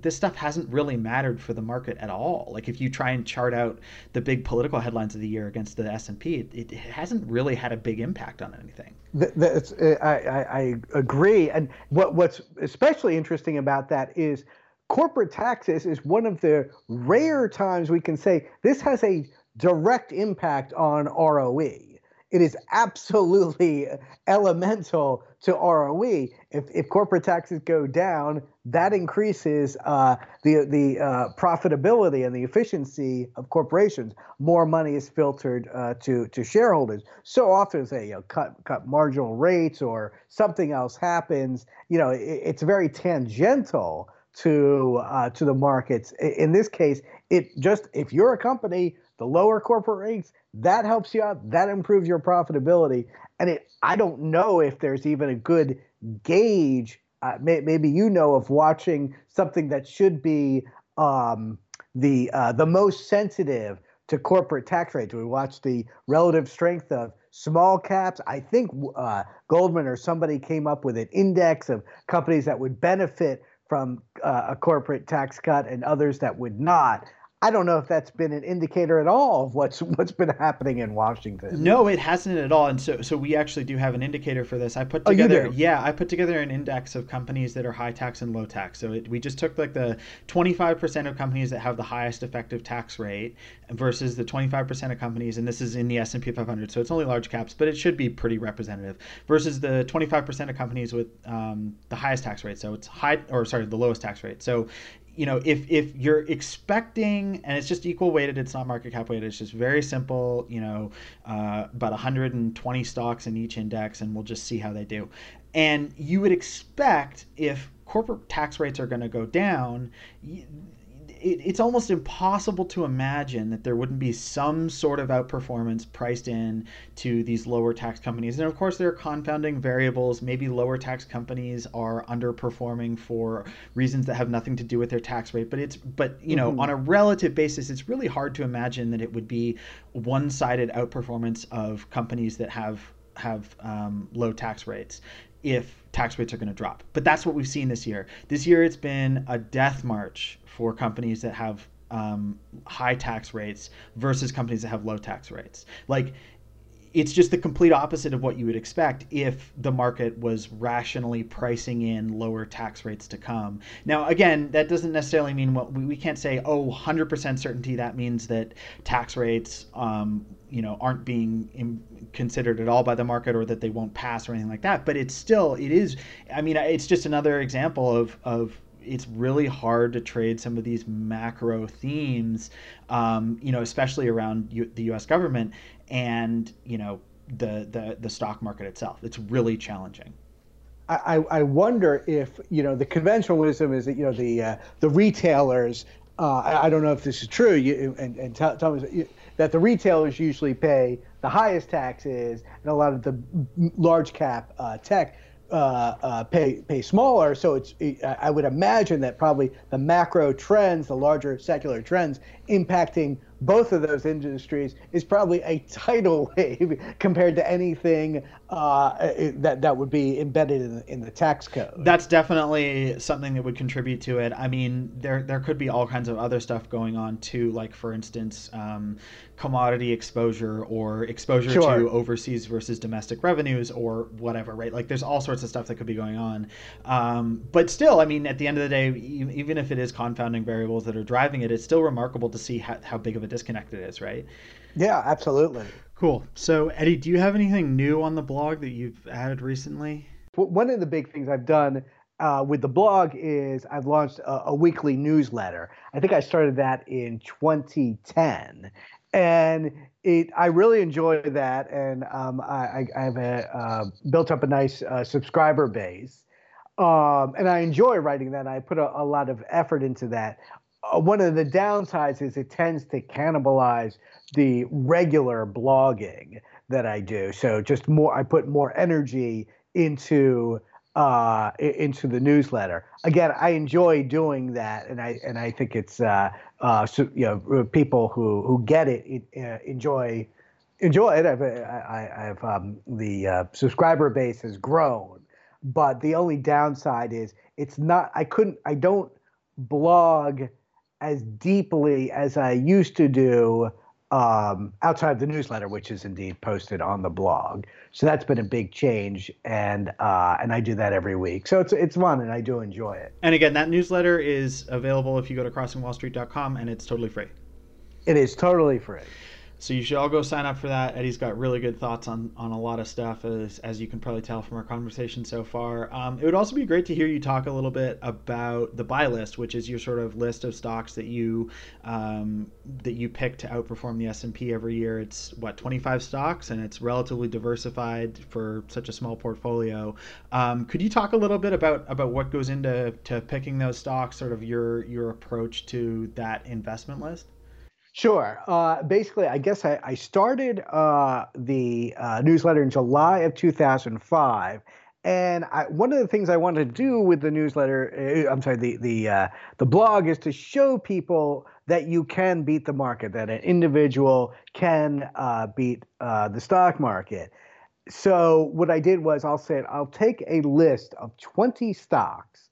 [0.00, 2.50] this stuff hasn't really mattered for the market at all.
[2.52, 3.78] Like if you try and chart out
[4.12, 7.72] the big political headlines of the year against the s&p it, it hasn't really had
[7.72, 8.94] a big impact on anything.
[9.14, 11.50] That's, I, I, I agree.
[11.50, 14.44] And what, what's especially interesting about that is
[14.88, 20.12] corporate taxes is one of the rare times we can say this has a direct
[20.12, 21.88] impact on ROE.
[22.30, 23.86] It is absolutely
[24.26, 26.26] elemental to ROE.
[26.50, 32.42] If, if corporate taxes go down, that increases uh, the the uh, profitability and the
[32.42, 34.12] efficiency of corporations.
[34.38, 37.02] More money is filtered uh, to to shareholders.
[37.22, 41.64] So often, say you know, cut cut marginal rates or something else happens.
[41.88, 44.10] You know, it, it's very tangential
[44.42, 46.12] to uh, to the markets.
[46.20, 51.14] In this case, it just if you're a company, the lower corporate rates that helps
[51.14, 53.06] you out, that improves your profitability.
[53.38, 55.78] And it, I don't know if there's even a good
[56.22, 57.00] gauge.
[57.20, 61.58] Uh, may, maybe you know of watching something that should be um,
[61.94, 65.12] the uh, the most sensitive to corporate tax rates.
[65.12, 68.20] We watch the relative strength of small caps.
[68.26, 72.80] I think uh, Goldman or somebody came up with an index of companies that would
[72.80, 77.06] benefit from uh, a corporate tax cut and others that would not.
[77.40, 80.78] I don't know if that's been an indicator at all of what's what's been happening
[80.78, 81.62] in Washington.
[81.62, 82.66] No, it hasn't at all.
[82.66, 84.76] And so so we actually do have an indicator for this.
[84.76, 87.92] I put together oh, yeah, I put together an index of companies that are high
[87.92, 88.80] tax and low tax.
[88.80, 92.64] So it, we just took like the 25% of companies that have the highest effective
[92.64, 93.36] tax rate
[93.70, 96.72] versus the 25% of companies and this is in the S&P 500.
[96.72, 98.98] So it's only large caps, but it should be pretty representative
[99.28, 102.58] versus the 25% of companies with um, the highest tax rate.
[102.58, 104.42] So it's high or sorry, the lowest tax rate.
[104.42, 104.66] So
[105.18, 109.08] you know, if if you're expecting, and it's just equal weighted, it's not market cap
[109.08, 110.46] weighted, it's just very simple.
[110.48, 110.92] You know,
[111.26, 115.08] uh, about 120 stocks in each index, and we'll just see how they do.
[115.54, 119.90] And you would expect if corporate tax rates are going to go down,
[121.20, 126.28] it, it's almost impossible to imagine that there wouldn't be some sort of outperformance priced
[126.28, 128.38] in to these lower tax companies.
[128.38, 130.22] And of course, there are confounding variables.
[130.22, 135.00] Maybe lower tax companies are underperforming for reasons that have nothing to do with their
[135.00, 135.50] tax rate.
[135.50, 136.60] But it's but you know mm-hmm.
[136.60, 139.58] on a relative basis, it's really hard to imagine that it would be
[139.92, 142.80] one-sided outperformance of companies that have
[143.16, 145.00] have um, low tax rates
[145.42, 146.82] if tax rates are going to drop.
[146.92, 148.06] But that's what we've seen this year.
[148.28, 153.70] This year, it's been a death march for companies that have um, high tax rates
[153.96, 155.66] versus companies that have low tax rates.
[155.86, 156.12] Like
[156.94, 161.22] it's just the complete opposite of what you would expect if the market was rationally
[161.22, 163.60] pricing in lower tax rates to come.
[163.84, 167.76] Now, again, that doesn't necessarily mean what we, we can't say, oh, 100% certainty.
[167.76, 172.94] That means that tax rates, um, you know, aren't being in, considered at all by
[172.94, 174.86] the market or that they won't pass or anything like that.
[174.86, 175.96] But it's still, it is,
[176.34, 180.64] I mean, it's just another example of, of it's really hard to trade some of
[180.64, 182.50] these macro themes,
[182.88, 185.04] um, you know, especially around U- the U.S.
[185.04, 185.52] government
[185.90, 187.00] and you know
[187.36, 188.98] the the the stock market itself.
[189.02, 190.12] It's really challenging.
[190.90, 194.56] I, I wonder if you know the conventional wisdom is that you know the uh,
[194.80, 195.84] the retailers.
[196.18, 197.54] Uh, I, I, don't know if this is true.
[197.54, 199.04] You, and and tell, tell me
[199.36, 203.16] that the retailers usually pay the highest taxes, and a lot of the
[203.76, 205.18] large cap uh, tech
[205.50, 207.34] uh, uh, pay pay smaller.
[207.34, 213.18] So it's I would imagine that probably the macro trends, the larger secular trends impacting
[213.40, 219.76] both of those industries is probably a tidal wave compared to anything uh, that that
[219.76, 221.74] would be embedded in, in the tax code.
[221.78, 224.32] That's definitely something that would contribute to it.
[224.32, 227.74] I mean, there there could be all kinds of other stuff going on too, like
[227.74, 228.96] for instance, um,
[229.36, 231.78] commodity exposure or exposure sure.
[231.78, 234.72] to overseas versus domestic revenues or whatever, right?
[234.72, 236.48] Like there's all sorts of stuff that could be going on.
[236.86, 239.92] Um, but still, I mean, at the end of the day, even if it is
[239.92, 243.22] confounding variables that are driving it, it's still remarkable to see how, how big of
[243.22, 244.24] a disconnect it is, right?
[244.74, 245.66] Yeah, absolutely.
[245.98, 246.24] Cool.
[246.36, 250.06] So, Eddy, do you have anything new on the blog that you've added recently?
[250.36, 251.82] One of the big things I've done
[252.20, 255.70] uh, with the blog is I've launched a, a, weekly newsletter.
[255.92, 258.70] I think I started that in 2010,
[259.12, 259.72] and
[260.04, 264.46] it I really enjoy that, and um, I, I, have a, uh, built up a
[264.46, 266.24] nice uh, subscriber base.
[266.78, 268.46] Um, and I enjoy writing that.
[268.46, 270.38] I put a, a lot of effort into that
[270.82, 273.98] uh, one of the downsides is it tends to cannibalize
[274.34, 277.32] the regular blogging that I do.
[277.32, 280.60] So just more, I put more energy into
[280.96, 282.84] uh, into the newsletter.
[283.04, 287.24] Again, I enjoy doing that, and I and I think it's uh, uh, so, you
[287.24, 290.26] know people who who get it, it uh, enjoy
[290.80, 291.26] enjoy it.
[291.26, 295.20] I've I, have um, the uh, subscriber base has grown,
[295.62, 298.10] but the only downside is it's not.
[298.14, 298.58] I couldn't.
[298.66, 299.12] I don't
[299.56, 300.42] blog
[301.00, 303.70] as deeply as I used to do
[304.10, 307.64] um, outside the newsletter, which is indeed posted on the blog.
[307.92, 311.46] So that's been a big change, and uh, and I do that every week.
[311.46, 313.12] So it's it's fun, and I do enjoy it.
[313.22, 317.26] And again, that newsletter is available if you go to crossingwallstreet.com, and it's totally free.
[318.06, 319.00] It is totally free.
[319.60, 320.96] So you should all go sign up for that.
[320.96, 323.98] Eddy's got really good thoughts on, on a lot of stuff, as, as you can
[323.98, 325.92] probably tell from our conversation so far.
[325.92, 328.84] Um, it would also be great to hear you talk a little bit about the
[328.84, 331.50] buy list, which is your sort of list of stocks that you
[331.82, 332.48] um,
[332.84, 335.00] that you pick to outperform the S and P every year.
[335.00, 339.92] It's what 25 stocks, and it's relatively diversified for such a small portfolio.
[340.30, 343.76] Um, could you talk a little bit about about what goes into to picking those
[343.76, 347.26] stocks, sort of your your approach to that investment list?
[347.98, 348.38] Sure.
[348.46, 354.60] Uh, basically, I guess I, I started uh, the uh, newsletter in July of 2005.
[355.02, 358.40] And I, one of the things I wanted to do with the newsletter, uh, I'm
[358.40, 362.72] sorry, the the uh, the blog, is to show people that you can beat the
[362.72, 367.32] market, that an individual can uh, beat the stock market.
[367.88, 372.50] So what I did was I'll say I'll take a list of 20 stocks.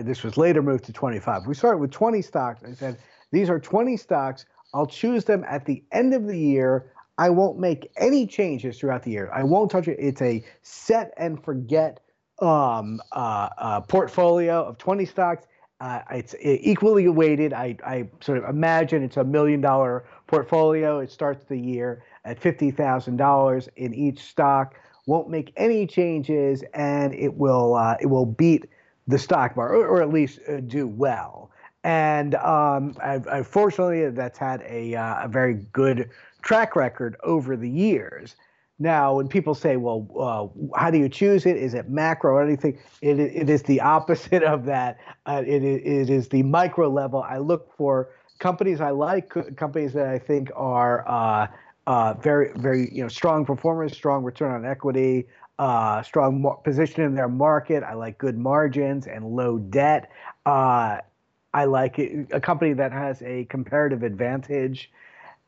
[0.00, 1.48] this was later moved to 25.
[1.48, 2.62] We started with 20 stocks.
[2.62, 2.98] I said
[3.32, 6.92] these are 20 stocks I'll choose them at the end of the year.
[7.18, 9.30] I won't make any changes throughout the year.
[9.32, 9.96] I won't touch it.
[9.98, 12.00] It's a set and forget
[12.40, 15.46] um, uh, uh, portfolio of 20 stocks.
[15.80, 17.52] Uh, it's equally weighted.
[17.52, 20.98] I, I sort of imagine it's a million dollar portfolio.
[21.00, 24.76] It starts the year at $50,000 in each stock.
[25.06, 28.66] Won't make any changes, and it will uh, it will beat
[29.08, 31.50] the stock market, or, or at least uh, do well
[31.84, 36.10] and um, I, I, fortunately that's had a, uh, a very good
[36.42, 38.36] track record over the years.
[38.78, 41.56] Now, when people say, "Well, uh, how do you choose it?
[41.56, 44.98] Is it macro or anything?" It, it is the opposite of that.
[45.26, 47.22] Uh, it, it is the micro level.
[47.22, 51.46] I look for companies I like, companies that I think are uh,
[51.86, 55.26] uh very, very, you know, strong performers, strong return on equity,
[55.58, 57.82] uh, strong position in their market.
[57.82, 60.10] I like good margins and low debt.
[60.46, 61.00] Uh,
[61.52, 64.90] I like it, a company that has a comparative advantage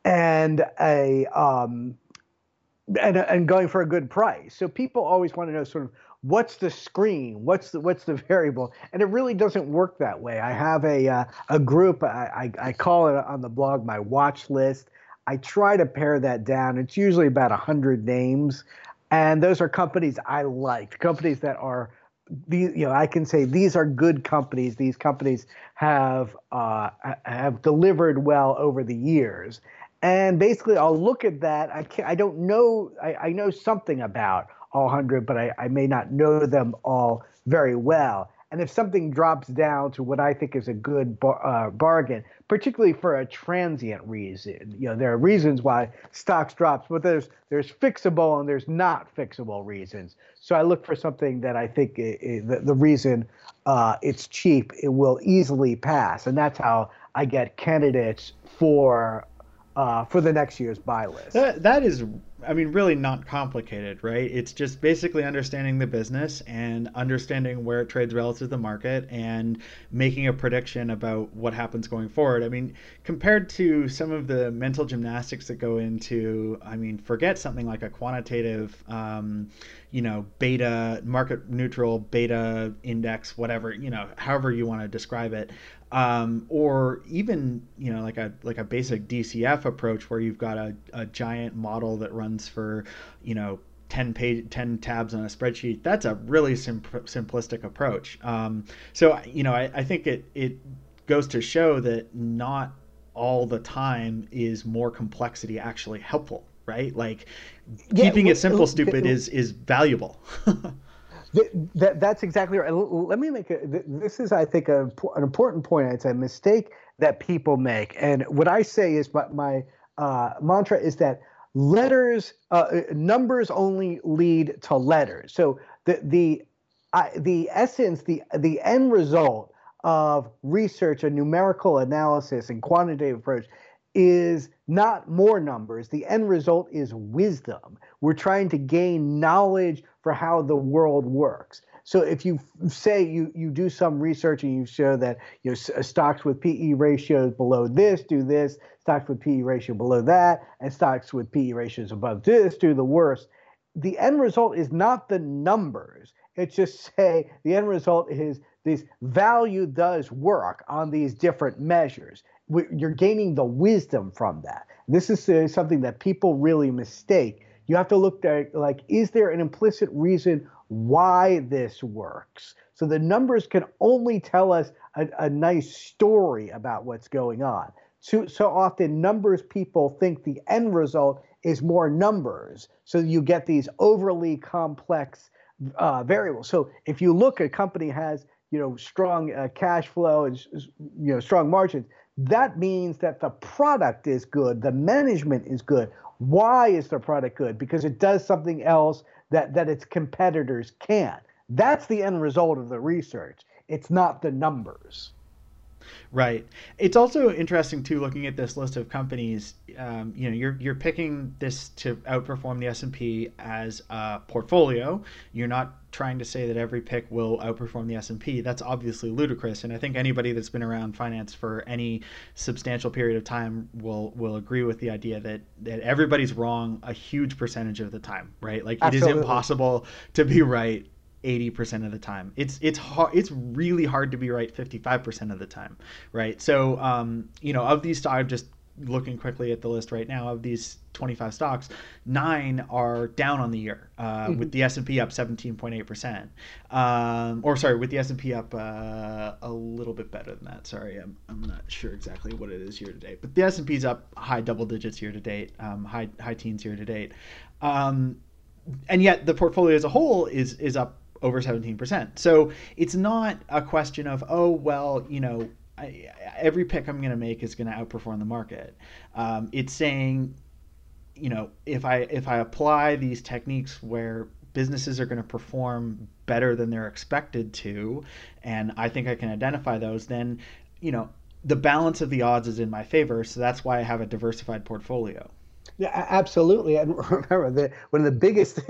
[0.05, 1.97] and a um,
[3.01, 4.55] and, and going for a good price.
[4.57, 5.91] So people always want to know sort of
[6.23, 10.41] what's the screen, what's the what's the variable, and it really doesn't work that way.
[10.41, 13.99] I have a uh, a group I, I, I call it on the blog my
[13.99, 14.91] watch list.
[15.27, 16.79] I try to pare that down.
[16.79, 18.65] It's usually about hundred names,
[19.11, 21.91] and those are companies I like, companies that are
[22.51, 24.77] you know I can say these are good companies.
[24.77, 26.90] These companies have uh,
[27.25, 29.61] have delivered well over the years,
[30.03, 31.75] and basically I'll look at that.
[31.75, 32.92] I can I don't know.
[33.03, 37.25] I, I know something about all hundred, but I, I may not know them all
[37.47, 38.31] very well.
[38.53, 42.23] And if something drops down to what I think is a good bar, uh, bargain,
[42.49, 47.31] particularly for a transient reason, you know, there are reasons why stocks drops, but there's
[47.49, 50.16] there's fixable and there's not fixable reasons.
[50.45, 53.29] So I look for something that I think it, it, the, the reason
[53.65, 59.25] uh, it's cheap, it will easily pass, and that's how I get candidates for
[59.77, 61.33] uh, for the next year's buy list.
[61.33, 62.05] That, that is
[62.47, 64.31] I mean, really not complicated, right?
[64.31, 69.07] It's just basically understanding the business and understanding where it trades relative to the market
[69.11, 69.59] and
[69.91, 72.43] making a prediction about what happens going forward.
[72.43, 77.39] I mean, compared to some of the mental gymnastics that go into, I mean, forget
[77.39, 79.49] something like a quantitative, um,
[79.91, 85.33] you know, beta, market neutral beta index, whatever, you know, however you want to describe
[85.33, 85.51] it
[85.93, 90.57] um, or even you know like a like a basic DCF approach where you've got
[90.57, 92.85] a, a giant model that runs for
[93.23, 98.19] you know 10 page 10 tabs on a spreadsheet that's a really sim- simplistic approach.
[98.23, 100.57] Um, so you know I, I think it it
[101.07, 102.73] goes to show that not
[103.15, 106.95] all the time is more complexity actually helpful right?
[106.95, 107.27] Like
[107.93, 110.21] yeah, keeping well, it simple stupid is is valuable
[111.75, 112.71] that, that's exactly right.
[112.73, 115.92] Let me make a, this is, I think, a, an important point.
[115.92, 117.95] It's a mistake that people make.
[117.99, 119.64] And what I say is my, my
[119.99, 121.21] uh, mantra is that
[121.55, 125.33] letters, uh, numbers only lead to letters.
[125.33, 126.42] So the, the,
[126.92, 129.53] I, the essence, the, the end result
[129.85, 133.47] of research and numerical analysis and quantitative approach
[133.95, 135.89] is not more numbers.
[135.89, 137.79] The end result is wisdom.
[138.01, 141.63] We're trying to gain knowledge for how the world works.
[141.85, 145.57] So if you say you you do some research and you show that you know
[145.77, 150.43] uh, stocks with PE ratios below this do this, stocks with PE ratio below that,
[150.61, 153.29] and stocks with PE ratios above this do the worst.
[153.75, 156.13] The end result is not the numbers.
[156.37, 162.23] It's just say the end result is this value does work on these different measures.
[162.75, 164.67] You're gaining the wisdom from that.
[164.88, 169.11] This is uh, something that people really mistake you have to look at like, is
[169.11, 172.55] there an implicit reason why this works?
[172.75, 177.73] So the numbers can only tell us a, a nice story about what's going on.
[178.01, 182.69] So, so often, numbers people think the end result is more numbers.
[182.85, 185.31] So you get these overly complex
[185.77, 186.49] uh, variables.
[186.49, 190.38] So if you look, a company has you know strong uh, cash flow and
[191.01, 191.87] you know strong margins.
[192.18, 197.37] That means that the product is good, the management is good, why is their product
[197.37, 197.59] good?
[197.59, 201.22] Because it does something else that, that its competitors can't.
[201.48, 203.40] That's the end result of the research.
[203.68, 205.12] It's not the numbers.
[206.11, 206.47] Right.
[206.79, 209.55] It's also interesting too, looking at this list of companies.
[209.79, 214.21] Um, you know, you're you're picking this to outperform the S and P as a
[214.27, 215.03] portfolio.
[215.33, 218.40] You're not trying to say that every pick will outperform the S&P.
[218.40, 222.01] That's obviously ludicrous and I think anybody that's been around finance for any
[222.35, 226.92] substantial period of time will will agree with the idea that that everybody's wrong a
[226.92, 228.64] huge percentage of the time, right?
[228.64, 229.11] Like Absolutely.
[229.11, 230.87] it is impossible to be right
[231.25, 232.33] 80% of the time.
[232.37, 235.77] It's it's hard it's really hard to be right 55% of the time,
[236.13, 236.41] right?
[236.41, 238.47] So um, you know, of these I'm just
[238.79, 241.69] looking quickly at the list right now of these 25 stocks,
[242.07, 244.39] nine are down on the year, uh, mm-hmm.
[244.39, 246.29] with the S&P up 17.8%.
[246.71, 250.67] Um, or sorry, with the S&P up uh, a little bit better than that.
[250.67, 253.75] Sorry, I'm, I'm not sure exactly what it is year to date, but the S&P
[253.75, 257.13] is up high double digits year to date, um, high high teens year to date.
[257.61, 258.17] Um,
[258.89, 262.19] and yet the portfolio as a whole is is up over 17%.
[262.19, 267.11] So it's not a question of, oh, well, you know, I, every pick I'm going
[267.11, 268.77] to make is going to outperform the market.
[269.15, 270.35] Um, it's saying,
[271.15, 276.09] you know, if I if I apply these techniques where businesses are going to perform
[276.27, 278.05] better than they're expected to,
[278.42, 280.40] and I think I can identify those, then,
[280.81, 281.09] you know,
[281.44, 283.25] the balance of the odds is in my favor.
[283.25, 285.31] So that's why I have a diversified portfolio.
[285.79, 286.77] Yeah, absolutely.
[286.77, 288.61] And remember, the, one of the biggest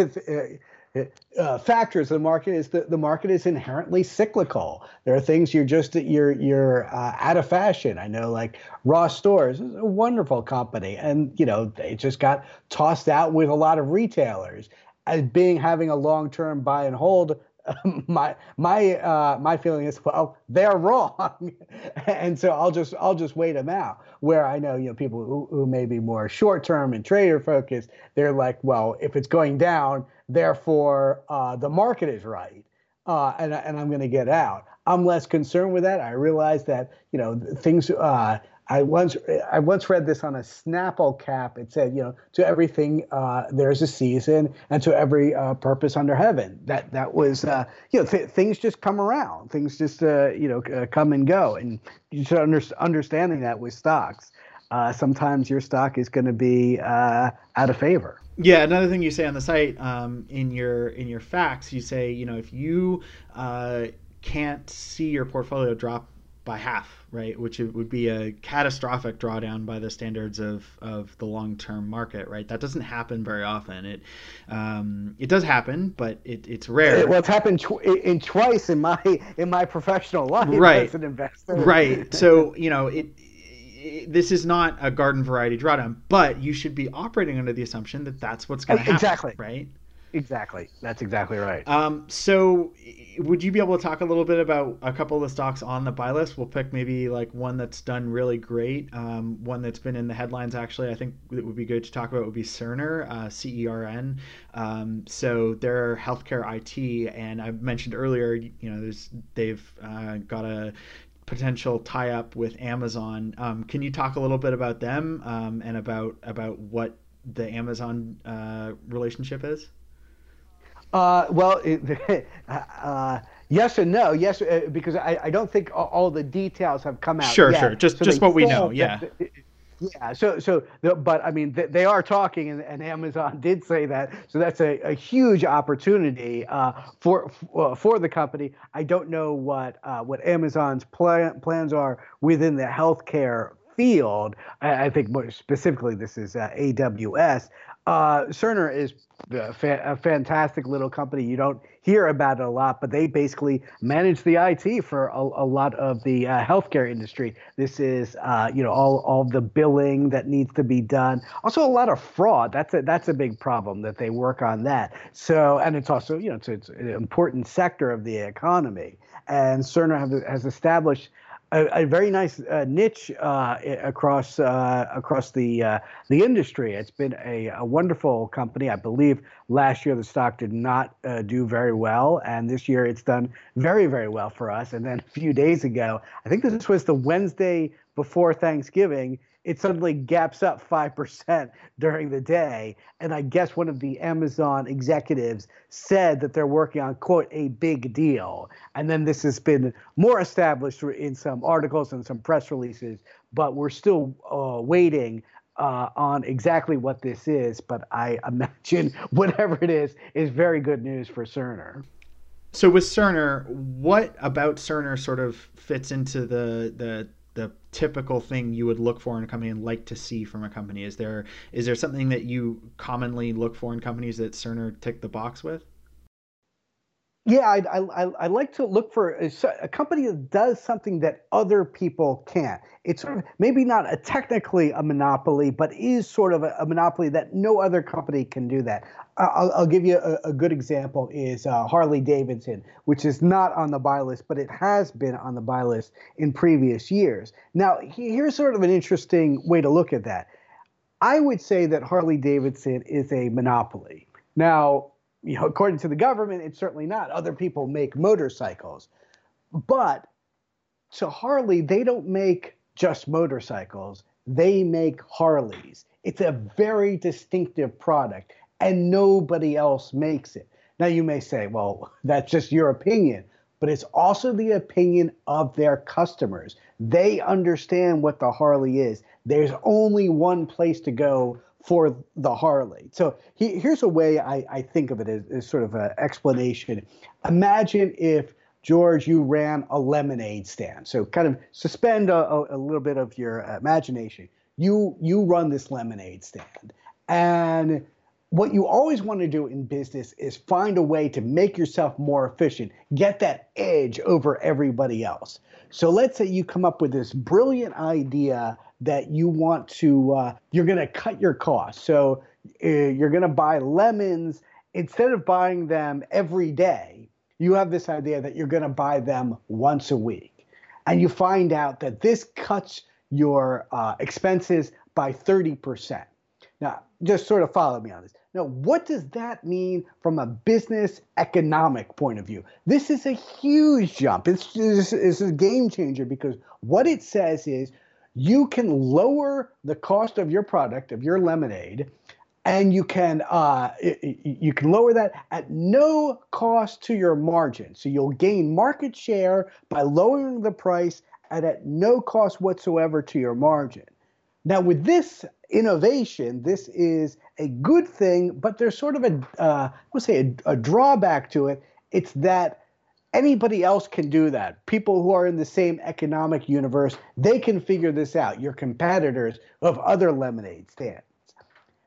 [1.38, 4.84] uh, factors of the market is that the market is inherently cyclical.
[5.04, 7.98] There are things you're just you're you're uh, out of fashion.
[7.98, 12.44] I know, like Ross Stores is a wonderful company, and you know they just got
[12.68, 14.68] tossed out with a lot of retailers.
[15.06, 17.40] As being having a long term buy and hold
[18.06, 21.52] my my uh, my feeling is well they're wrong.
[22.06, 24.00] And so i'll just i'll just wait them out.
[24.20, 27.40] Where i know you know people who, who may be more short term and trader
[27.40, 32.64] focused they're like well if it's going down therefore uh, the market is right.
[33.06, 34.64] Uh, and, and i'm going to get out.
[34.86, 36.00] I'm less concerned with that.
[36.00, 38.38] I realize that you know things uh,
[38.72, 39.18] I once
[39.52, 41.58] I once read this on a Snapple cap.
[41.58, 45.94] It said, you know, to everything uh, there's a season, and to every uh, purpose
[45.94, 46.58] under heaven.
[46.64, 49.50] That that was, uh, you know, th- things just come around.
[49.50, 51.56] Things just, uh, you know, uh, come and go.
[51.56, 54.32] And you should under- understanding that with stocks.
[54.70, 58.22] Uh, sometimes your stock is going to be out of favor.
[58.38, 61.82] Yeah, another thing you say on the site um, in your in your facts, you
[61.82, 63.02] say, you know, if you
[64.22, 66.08] can't see your portfolio drop
[66.44, 67.38] by half, right?
[67.38, 72.28] Which would be a catastrophic drawdown by the standards of, of the long term market,
[72.28, 72.46] right?
[72.48, 73.84] That doesn't happen very often.
[73.84, 74.02] It
[74.48, 77.06] um, it does happen, but it, it's rare.
[77.06, 79.00] Well, it's happened tw- in twice in my
[79.36, 80.84] in my professional life right.
[80.84, 81.54] as an investor.
[81.54, 82.12] Right.
[82.22, 84.12] So you know it, it.
[84.12, 88.04] This is not a garden variety drawdown, but you should be operating under the assumption
[88.04, 88.94] that that's what's going to happen.
[88.94, 89.34] Exactly.
[89.36, 89.68] Right.
[90.14, 90.68] Exactly.
[90.82, 91.66] That's exactly right.
[91.66, 92.74] Um, so,
[93.18, 95.62] would you be able to talk a little bit about a couple of the stocks
[95.62, 96.36] on the buy list?
[96.36, 100.14] We'll pick maybe like one that's done really great, um, one that's been in the
[100.14, 100.54] headlines.
[100.54, 103.62] Actually, I think it would be good to talk about would be Cerner, uh, C
[103.62, 104.20] E R N.
[104.52, 108.90] Um, so they're healthcare IT, and I mentioned earlier, you know,
[109.34, 110.74] they've uh, got a
[111.24, 113.34] potential tie up with Amazon.
[113.38, 116.98] Um, can you talk a little bit about them um, and about about what
[117.32, 119.68] the Amazon uh, relationship is?
[120.92, 124.12] Uh, well, it, uh, yes and no.
[124.12, 127.32] Yes, uh, because I, I don't think all the details have come out.
[127.32, 127.60] Sure, yet.
[127.60, 127.74] sure.
[127.74, 128.70] Just so just what we know.
[128.70, 129.00] Yeah.
[129.18, 130.12] yeah.
[130.12, 134.12] So so, but I mean, they are talking, and, and Amazon did say that.
[134.28, 138.52] So that's a, a huge opportunity uh, for uh, for the company.
[138.74, 144.36] I don't know what uh, what Amazon's plan, plans are within the healthcare field.
[144.60, 147.48] I, I think more specifically, this is AWS.
[147.86, 148.94] Uh, Cerner is
[149.32, 151.24] a, fa- a, fantastic little company.
[151.24, 155.20] You don't hear about it a lot, but they basically manage the IT for a,
[155.20, 157.34] a lot of the uh, healthcare industry.
[157.56, 161.22] This is, uh, you know, all all the billing that needs to be done.
[161.42, 162.52] Also, a lot of fraud.
[162.52, 164.92] That's a that's a big problem that they work on that.
[165.12, 168.96] So, and it's also, you know, it's, it's an important sector of the economy.
[169.26, 171.10] And Cerner have, has established
[171.52, 175.78] a, a very nice uh, niche uh, across uh, across the uh,
[176.08, 176.74] the industry.
[176.74, 178.70] It's been a, a, wonderful company.
[178.70, 182.86] I believe last year the stock did not uh, do very well, and this year
[182.86, 184.72] it's done very very well for us.
[184.72, 189.60] And then a few days ago, I think this was the Wednesday before Thanksgiving it
[189.60, 192.76] suddenly gaps up 5% during the day.
[193.00, 197.48] And I guess one of the Amazon executives said that they're working on, quote, a
[197.48, 198.50] big deal.
[198.74, 203.00] And then this has been more established in some articles and some press releases,
[203.32, 205.22] but we're still uh, waiting.
[205.58, 210.82] Uh, on exactly what this is, but I imagine whatever it is is very good
[210.82, 211.84] news for Cerner.
[212.52, 218.52] So with Cerner, what about Cerner sort of fits into the the the typical thing
[218.52, 220.84] you would look for in a company and like to see from a company?
[220.84, 225.00] Is there is there something that you commonly look for in companies that Cerner tick
[225.00, 225.64] the box with?
[227.24, 229.30] Yeah, I, I, I like to look for a,
[229.62, 232.60] a, company that does something that other people can't.
[232.82, 236.66] It's sort of maybe not a technically a monopoly, but is sort of a, a
[236.66, 238.82] monopoly that no other company can do that.
[239.18, 243.52] I'll, I'll give you a, a, good example is uh, Harley Davidson, which is not
[243.52, 247.32] on the buy list, but it has been on the buy list in previous years.
[247.54, 250.26] Now, here's sort of an interesting way to look at that.
[251.00, 254.08] I would say that Harley Davidson is a monopoly.
[254.34, 254.91] Now,
[255.22, 257.10] you know, according to the government, it's certainly not.
[257.10, 258.88] Other people make motorcycles.
[259.52, 260.06] But
[260.92, 265.84] to Harley, they don't make just motorcycles, they make Harleys.
[266.04, 270.48] It's a very distinctive product, and nobody else makes it.
[270.78, 273.24] Now, you may say, well, that's just your opinion,
[273.60, 276.56] but it's also the opinion of their customers.
[276.80, 279.02] They understand what the Harley is.
[279.24, 282.88] There's only one place to go for the Harley.
[282.92, 285.90] So he, here's a way I, I think of it as, as sort of an
[285.98, 286.84] explanation.
[287.26, 290.86] Imagine if George, you ran a lemonade stand.
[290.86, 294.28] So kind of suspend a, a, a little bit of your imagination.
[294.56, 296.72] You you run this lemonade stand,
[297.08, 297.84] and
[298.28, 301.98] what you always want to do in business is find a way to make yourself
[301.98, 305.38] more efficient, get that edge over everybody else.
[305.70, 310.34] So let's say you come up with this brilliant idea that you want to, uh,
[310.50, 311.82] you're going to cut your costs.
[311.82, 312.22] So
[312.62, 314.42] uh, you're going to buy lemons
[314.74, 317.08] instead of buying them every day.
[317.38, 320.46] You have this idea that you're going to buy them once a week.
[320.86, 326.04] And you find out that this cuts your uh, expenses by 30%.
[326.60, 328.14] Now, just sort of follow me on this.
[328.34, 332.44] Now, what does that mean from a business economic point of view?
[332.66, 334.26] This is a huge jump.
[334.26, 337.70] It's, it's, it's a game changer because what it says is
[338.14, 341.90] you can lower the cost of your product, of your lemonade,
[342.44, 343.72] and you can uh,
[344.24, 347.74] you can lower that at no cost to your margin.
[347.74, 353.18] So you'll gain market share by lowering the price and at no cost whatsoever to
[353.18, 353.84] your margin.
[354.44, 359.68] Now, with this innovation, this is a good thing, but there's sort of a, uh,
[359.94, 361.62] let's say, a, a drawback to it.
[361.92, 362.61] It's that
[363.12, 364.64] anybody else can do that.
[364.66, 368.40] People who are in the same economic universe, they can figure this out.
[368.40, 371.02] Your competitors of other lemonade stands.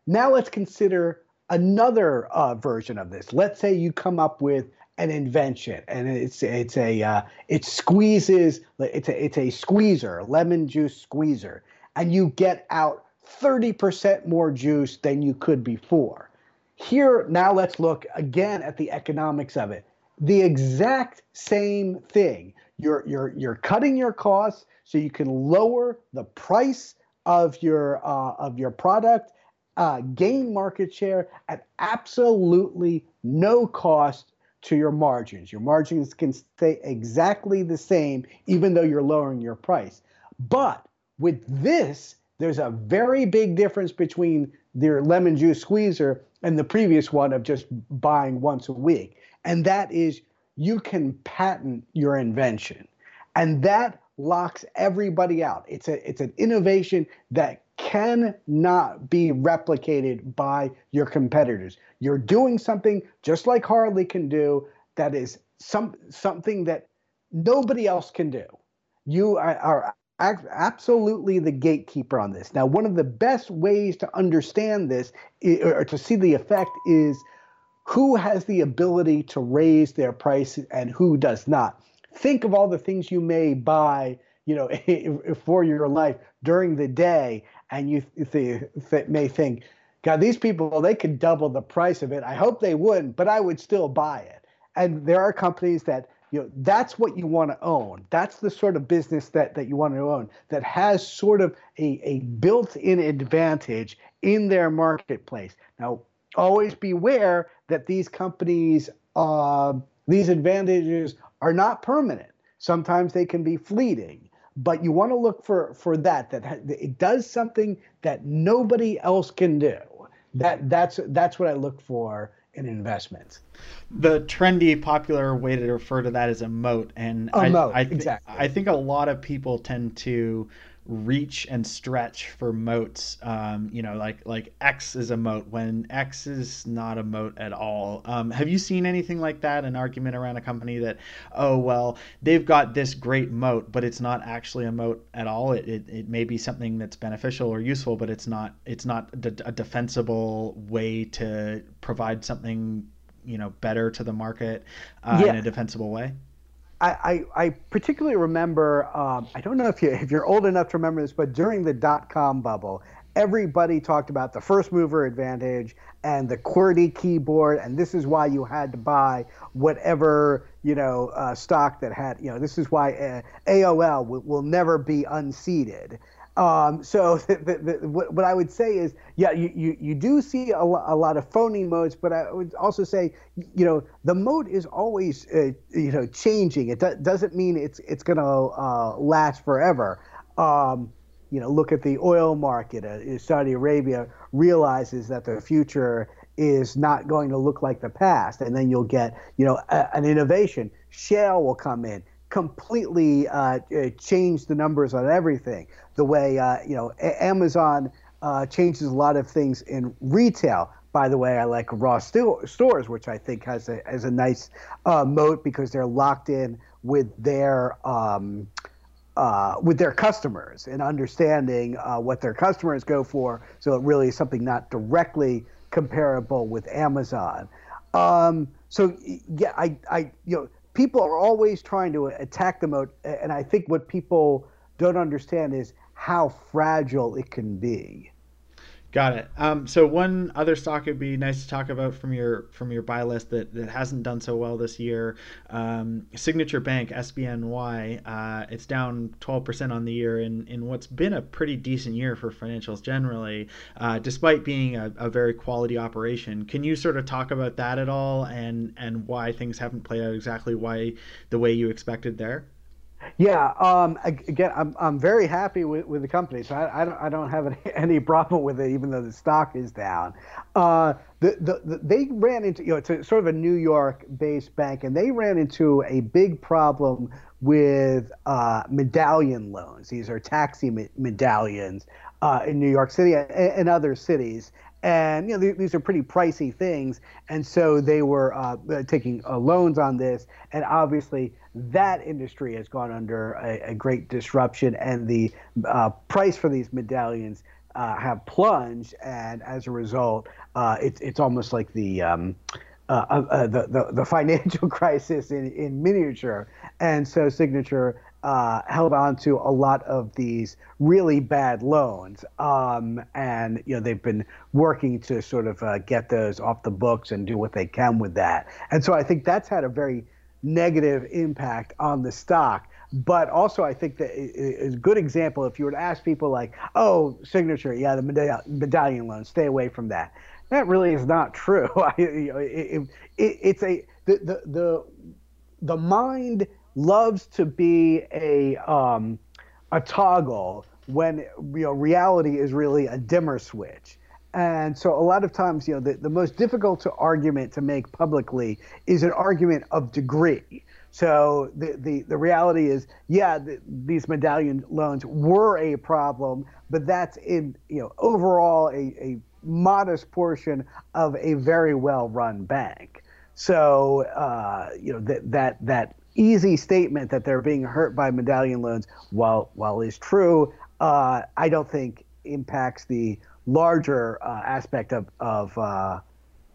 [0.07, 3.33] Now let's consider another uh, version of this.
[3.33, 4.67] Let's say you come up with
[4.97, 10.67] an invention, and it's it's a uh, it squeezes it's a it's a squeezer, lemon
[10.67, 11.63] juice squeezer,
[11.95, 13.05] and you get out
[13.41, 16.29] 30% more juice than you could before.
[16.75, 19.85] Here, now let's look again at the economics of it.
[20.19, 22.53] The exact same thing.
[22.77, 26.95] You're, you're, you're cutting your costs so you can lower the price
[27.25, 29.31] of your, uh, of your product,
[29.77, 35.51] uh, gain market share at absolutely no cost to your margins.
[35.51, 40.01] Your margins can stay exactly the same even though you're lowering your price.
[40.49, 40.85] But
[41.19, 47.13] with this, there's a very big difference between their lemon juice squeezer and the previous
[47.13, 47.67] one of just
[48.01, 49.17] buying once a week.
[49.45, 50.21] And that is
[50.57, 52.87] you can patent your invention.
[53.35, 55.65] And that locks everybody out.
[55.67, 61.77] It's a it's an innovation that cannot be replicated by your competitors.
[61.99, 66.87] You're doing something just like Harley can do that is some something that
[67.31, 68.45] nobody else can do.
[69.05, 72.53] You are, are absolutely the gatekeeper on this.
[72.53, 75.11] Now, one of the best ways to understand this
[75.63, 77.17] or to see the effect is
[77.85, 81.81] who has the ability to raise their price and who does not.
[82.13, 84.69] Think of all the things you may buy, you know,
[85.45, 89.63] for your life during the day, and you th- may think,
[90.01, 92.23] God, these people they could double the price of it.
[92.23, 94.45] I hope they wouldn't, but I would still buy it.
[94.75, 98.49] And there are companies that you know that's what you want to own that's the
[98.49, 102.19] sort of business that that you want to own that has sort of a, a
[102.19, 106.01] built-in advantage in their marketplace now
[106.35, 109.73] always beware that these companies uh,
[110.07, 112.29] these advantages are not permanent.
[112.57, 116.97] Sometimes they can be fleeting but you want to look for for that that it
[116.97, 119.77] does something that nobody else can do.
[120.33, 123.41] That that's that's what i look for in investments.
[123.91, 127.73] The trendy, popular way to refer to that is a moat, and a I, moat,
[127.75, 128.35] I, th- exactly.
[128.37, 130.49] I think a lot of people tend to
[130.85, 133.17] reach and stretch for moats.
[133.23, 137.33] Um, you know, like like X is a moat when X is not a moat
[137.37, 138.01] at all.
[138.05, 139.65] Um, have you seen anything like that?
[139.65, 140.97] An argument around a company that,
[141.33, 145.53] oh well, they've got this great moat, but it's not actually a moat at all.
[145.53, 149.09] It, it, it may be something that's beneficial or useful, but it's not it's not
[149.13, 152.87] a defensible way to provide something
[153.23, 154.63] you know better to the market
[155.03, 155.31] uh, yeah.
[155.31, 156.13] in a defensible way?
[156.81, 158.85] I, I, particularly remember.
[158.95, 161.63] Um, I don't know if you if you're old enough to remember this, but during
[161.63, 162.83] the dot com bubble,
[163.15, 168.25] everybody talked about the first mover advantage and the QWERTY keyboard, and this is why
[168.25, 172.39] you had to buy whatever you know uh, stock that had you know.
[172.39, 175.99] This is why uh, AOL will, will never be unseated.
[176.37, 179.95] Um, so the, the, the, what, what, I would say is, yeah, you, you, you
[179.95, 183.13] do see a, a, lot of phony moats, but I would also say,
[183.55, 186.69] you know, the moat is always, uh, you know, changing.
[186.69, 189.99] It do- doesn't mean it's it's going to uh, last forever.
[190.37, 190.91] Um,
[191.31, 192.85] you know, look at the oil market.
[192.85, 198.41] Uh, Saudi Arabia realizes that the future is not going to look like the past,
[198.41, 200.69] and then you'll get, you know, a, an innovation.
[200.89, 205.67] Shale will come in completely uh, uh, change the numbers on everything.
[205.95, 210.71] The way uh, you know a- Amazon uh, changes a lot of things in retail.
[210.91, 214.11] By the way, I like Ross sto- stores, which I think has a has a
[214.11, 214.49] nice
[214.85, 218.47] uh, moat because they're locked in with their um,
[219.17, 223.45] uh, with their customers and understanding what their customers go for.
[223.59, 227.49] So it really is something not directly comparable with Amazon.
[227.93, 228.97] Um, so
[229.37, 233.41] yeah, I, I, you know, people are always trying to attack the moat, and I
[233.41, 234.47] think what people
[234.77, 238.11] don't understand is how fragile it can be.
[238.95, 239.29] Got it.
[239.37, 242.81] Um, so one other stock it'd be nice to talk about from your from your
[242.81, 245.17] buy list that, that hasn't done so well this year.
[245.49, 248.01] Um, Signature Bank (SBNY).
[248.05, 252.15] Uh, it's down 12% on the year in, in what's been a pretty decent year
[252.15, 256.45] for financials generally, uh, despite being a, a, very quality operation.
[256.45, 260.03] Can you sort of talk about that at all and and why things haven't played
[260.03, 260.93] out exactly why
[261.31, 262.45] the way you expected there?
[263.17, 263.53] Yeah.
[263.59, 267.09] Um, again, I'm, I'm very happy with, with the company, so I, I, don't, I
[267.09, 270.13] don't have any, any problem with it, even though the stock is down.
[270.55, 273.53] Uh, the, the, the, they ran into, you know, it's a, sort of a New
[273.53, 277.09] York based bank, and they ran into a big problem
[277.41, 279.89] with uh, medallion loans.
[279.89, 281.85] These are taxi me- medallions
[282.21, 284.51] uh, in New York City and, and other cities
[284.85, 288.55] and you know these are pretty pricey things and so they were uh,
[288.87, 294.09] taking uh, loans on this and obviously that industry has gone under a, a great
[294.09, 295.31] disruption, and the
[295.67, 297.43] uh, price for these medallions
[297.75, 298.93] uh, have plunged.
[299.03, 302.35] And as a result, uh, it's it's almost like the um,
[302.87, 306.47] uh, uh, uh, the, the, the financial crisis in, in miniature.
[306.79, 312.23] And so Signature uh, held on to a lot of these really bad loans.
[312.37, 316.71] Um, and, you know, they've been working to sort of uh, get those off the
[316.71, 318.47] books and do what they can with that.
[318.69, 320.05] And so I think that's had a very
[320.45, 322.67] negative impact on the stock.
[322.93, 325.43] But also, I think that is a good example.
[325.45, 329.69] If you were to ask people like, "Oh, signature, yeah, the medallion loan, stay away
[329.69, 330.13] from that."
[330.49, 331.69] That really is not true.
[331.97, 332.87] it,
[333.17, 334.85] it, it's a the, the the
[335.63, 339.17] the mind loves to be a um,
[339.71, 343.97] a toggle when you know reality is really a dimmer switch.
[344.35, 347.61] And so a lot of times, you know, the, the most difficult to argument to
[347.61, 350.61] make publicly is an argument of degree.
[350.91, 356.85] So the, the, the reality is, yeah, the, these medallion loans were a problem, but
[356.85, 363.03] that's in, you know, overall a, a modest portion of a very well-run bank.
[363.35, 368.61] So, uh, you know, that, that, that easy statement that they're being hurt by medallion
[368.61, 375.05] loans, while, while is true, uh, I don't think impacts the larger uh, aspect of
[375.19, 375.99] of uh,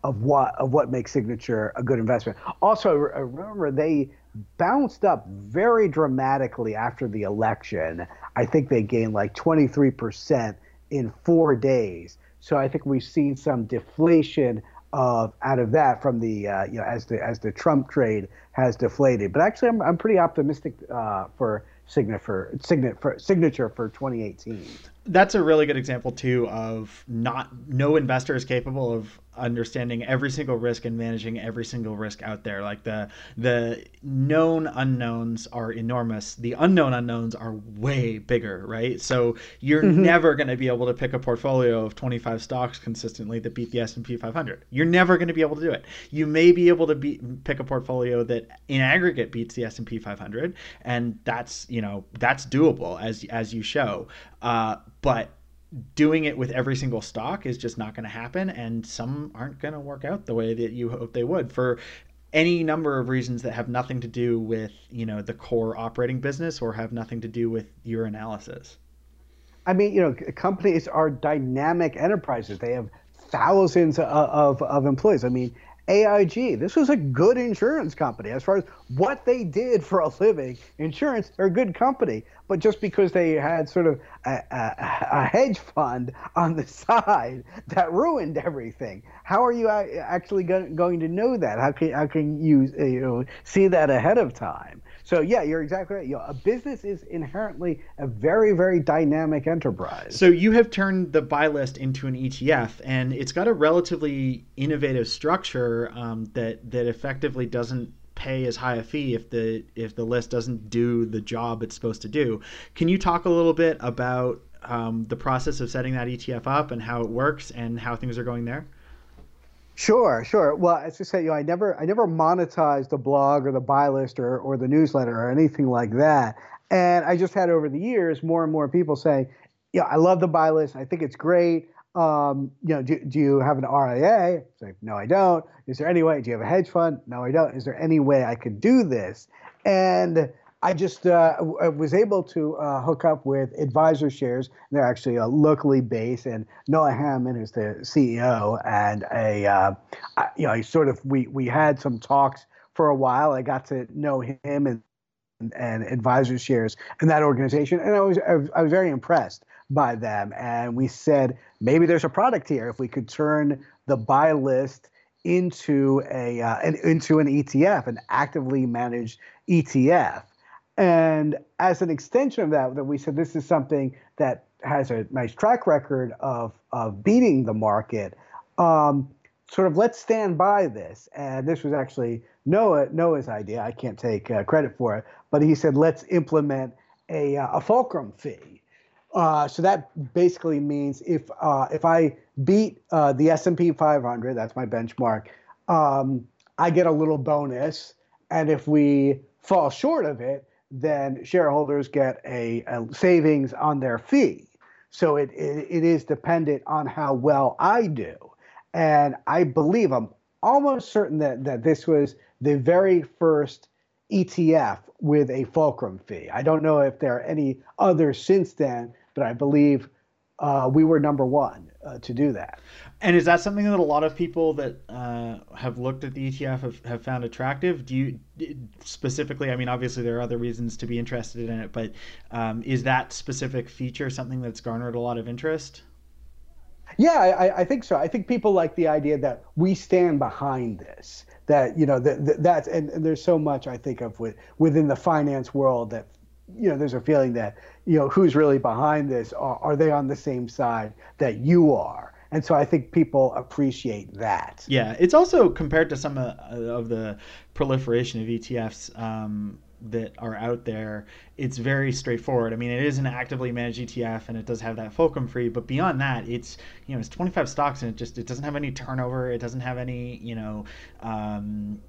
[0.02, 2.38] of what of what makes Signature a good investment.
[2.62, 4.10] Also, remember they
[4.58, 8.06] bounced up very dramatically after the election.
[8.36, 10.56] I think they gained like 23 percent
[10.90, 12.18] in four days.
[12.40, 14.62] So I think we've seen some deflation
[14.92, 18.28] of out of that from the uh, you know as the as the Trump trade
[18.52, 19.32] has deflated.
[19.32, 24.66] But actually, I'm I'm pretty optimistic uh, for Signature for, for Signature for 2018
[25.06, 30.30] that's a really good example too of not no investor is capable of understanding every
[30.30, 32.62] single risk and managing every single risk out there.
[32.62, 36.34] Like the the known unknowns are enormous.
[36.34, 39.00] The unknown unknowns are way bigger right?
[39.00, 40.02] So you're mm-hmm.
[40.02, 43.70] never going to be able to pick a portfolio of 25 stocks consistently that beat
[43.70, 45.84] the S&P 500 you're never going to be able to do it.
[46.10, 49.98] You may be able to be, pick a portfolio that in aggregate beats the S&P
[49.98, 54.08] 500 and that's you know that's doable as as you show.
[54.42, 55.30] Uh, but
[55.94, 59.60] doing it with every single stock is just not going to happen and some aren't
[59.60, 61.52] going to work out the way that you hope they would.
[61.52, 61.78] For
[62.32, 66.20] any number of reasons that have nothing to do with you know the core operating
[66.20, 68.78] business or have nothing to do with your analysis.
[69.66, 72.58] I mean you know companies are dynamic enterprises.
[72.58, 75.24] They have thousands of, of, of employees.
[75.24, 75.54] I mean
[75.90, 76.60] AIG.
[76.60, 78.64] This was a good insurance company as far as
[78.96, 80.56] what they did for a living.
[80.78, 84.74] Insurance, they're a good company, but just because they had sort of a, a,
[85.12, 89.02] a hedge fund on the side that ruined everything.
[89.24, 91.58] How are you actually going to know that?
[91.58, 94.82] How can how can you you know see that ahead of time?
[95.10, 96.06] So yeah, you're exactly right.
[96.06, 100.16] You know, a business is inherently a very, very dynamic enterprise.
[100.16, 104.44] So you have turned the buy list into an ETF, and it's got a relatively
[104.56, 109.96] innovative structure um, that that effectively doesn't pay as high a fee if the if
[109.96, 112.40] the list doesn't do the job it's supposed to do.
[112.76, 116.70] Can you talk a little bit about um, the process of setting that ETF up
[116.70, 118.64] and how it works and how things are going there?
[119.80, 120.54] Sure, sure.
[120.56, 123.60] Well, as I say, you know, I never, I never monetized the blog or the
[123.60, 126.36] buy list or, or the newsletter or anything like that.
[126.70, 129.30] And I just had over the years more and more people say,
[129.72, 130.76] yeah, I love the buy list.
[130.76, 131.70] I think it's great.
[131.94, 134.42] Um, you know, do, do you have an RIA?
[134.60, 135.46] Like, no, I don't.
[135.66, 136.20] Is there any way?
[136.20, 137.00] Do you have a hedge fund?
[137.06, 137.56] No, I don't.
[137.56, 139.28] Is there any way I could do this?
[139.64, 140.30] And
[140.62, 144.50] I just uh, was able to uh, hook up with Advisor Shares.
[144.70, 148.60] They're actually uh, locally based, and Noah Hamman is the CEO.
[148.66, 149.74] And a, uh,
[150.36, 152.44] you know, I sort of we we had some talks
[152.74, 153.32] for a while.
[153.32, 154.82] I got to know him and
[155.56, 158.18] and Advisor Shares and that organization, and I was
[158.54, 160.34] I was very impressed by them.
[160.36, 164.90] And we said maybe there's a product here if we could turn the buy list
[165.24, 170.24] into a uh, an, into an ETF, an actively managed ETF.
[170.80, 175.06] And as an extension of that, that we said this is something that has a
[175.10, 178.16] nice track record of of beating the market.
[178.56, 179.10] Um,
[179.50, 181.06] sort of let's stand by this.
[181.14, 183.60] And this was actually Noah Noah's idea.
[183.60, 186.72] I can't take uh, credit for it, but he said let's implement
[187.10, 188.62] a uh, a fulcrum fee.
[189.12, 193.70] Uh, so that basically means if uh, if I beat uh, the S and P
[193.70, 195.26] 500, that's my benchmark,
[195.68, 196.26] um,
[196.56, 197.92] I get a little bonus,
[198.30, 203.98] and if we fall short of it, then shareholders get a, a savings on their
[203.98, 204.46] fee.
[204.90, 208.14] So it, it, it is dependent on how well I do.
[208.72, 210.08] And I believe I'm
[210.42, 213.68] almost certain that, that this was the very first
[214.12, 216.28] ETF with a fulcrum fee.
[216.32, 219.88] I don't know if there are any others since then, but I believe
[220.40, 222.60] uh, we were number one uh, to do that.
[223.02, 226.30] And is that something that a lot of people that uh, have looked at the
[226.30, 227.86] ETF have, have found attractive?
[227.86, 228.18] Do you
[228.84, 229.50] specifically?
[229.50, 231.92] I mean, obviously there are other reasons to be interested in it, but
[232.30, 235.82] um, is that specific feature something that's garnered a lot of interest?
[236.98, 237.96] Yeah, I, I, think so.
[237.96, 241.24] I think people like the idea that we stand behind this.
[241.46, 244.36] That you know that, that that's and, and there's so much I think of with,
[244.58, 246.06] within the finance world that
[246.56, 249.90] you know there's a feeling that you know who's really behind this are, are they
[249.90, 254.64] on the same side that you are and so I think people appreciate that.
[254.68, 257.18] Yeah, it's also compared to some of, of the
[257.54, 259.58] proliferation of ETFs um,
[259.90, 261.06] that are out there.
[261.38, 262.52] It's very straightforward.
[262.52, 265.48] I mean, it is an actively managed ETF, and it does have that fulcrum free.
[265.48, 268.56] But beyond that, it's you know it's 25 stocks, and it just it doesn't have
[268.56, 269.32] any turnover.
[269.32, 270.64] It doesn't have any you know.
[271.00, 271.80] Um,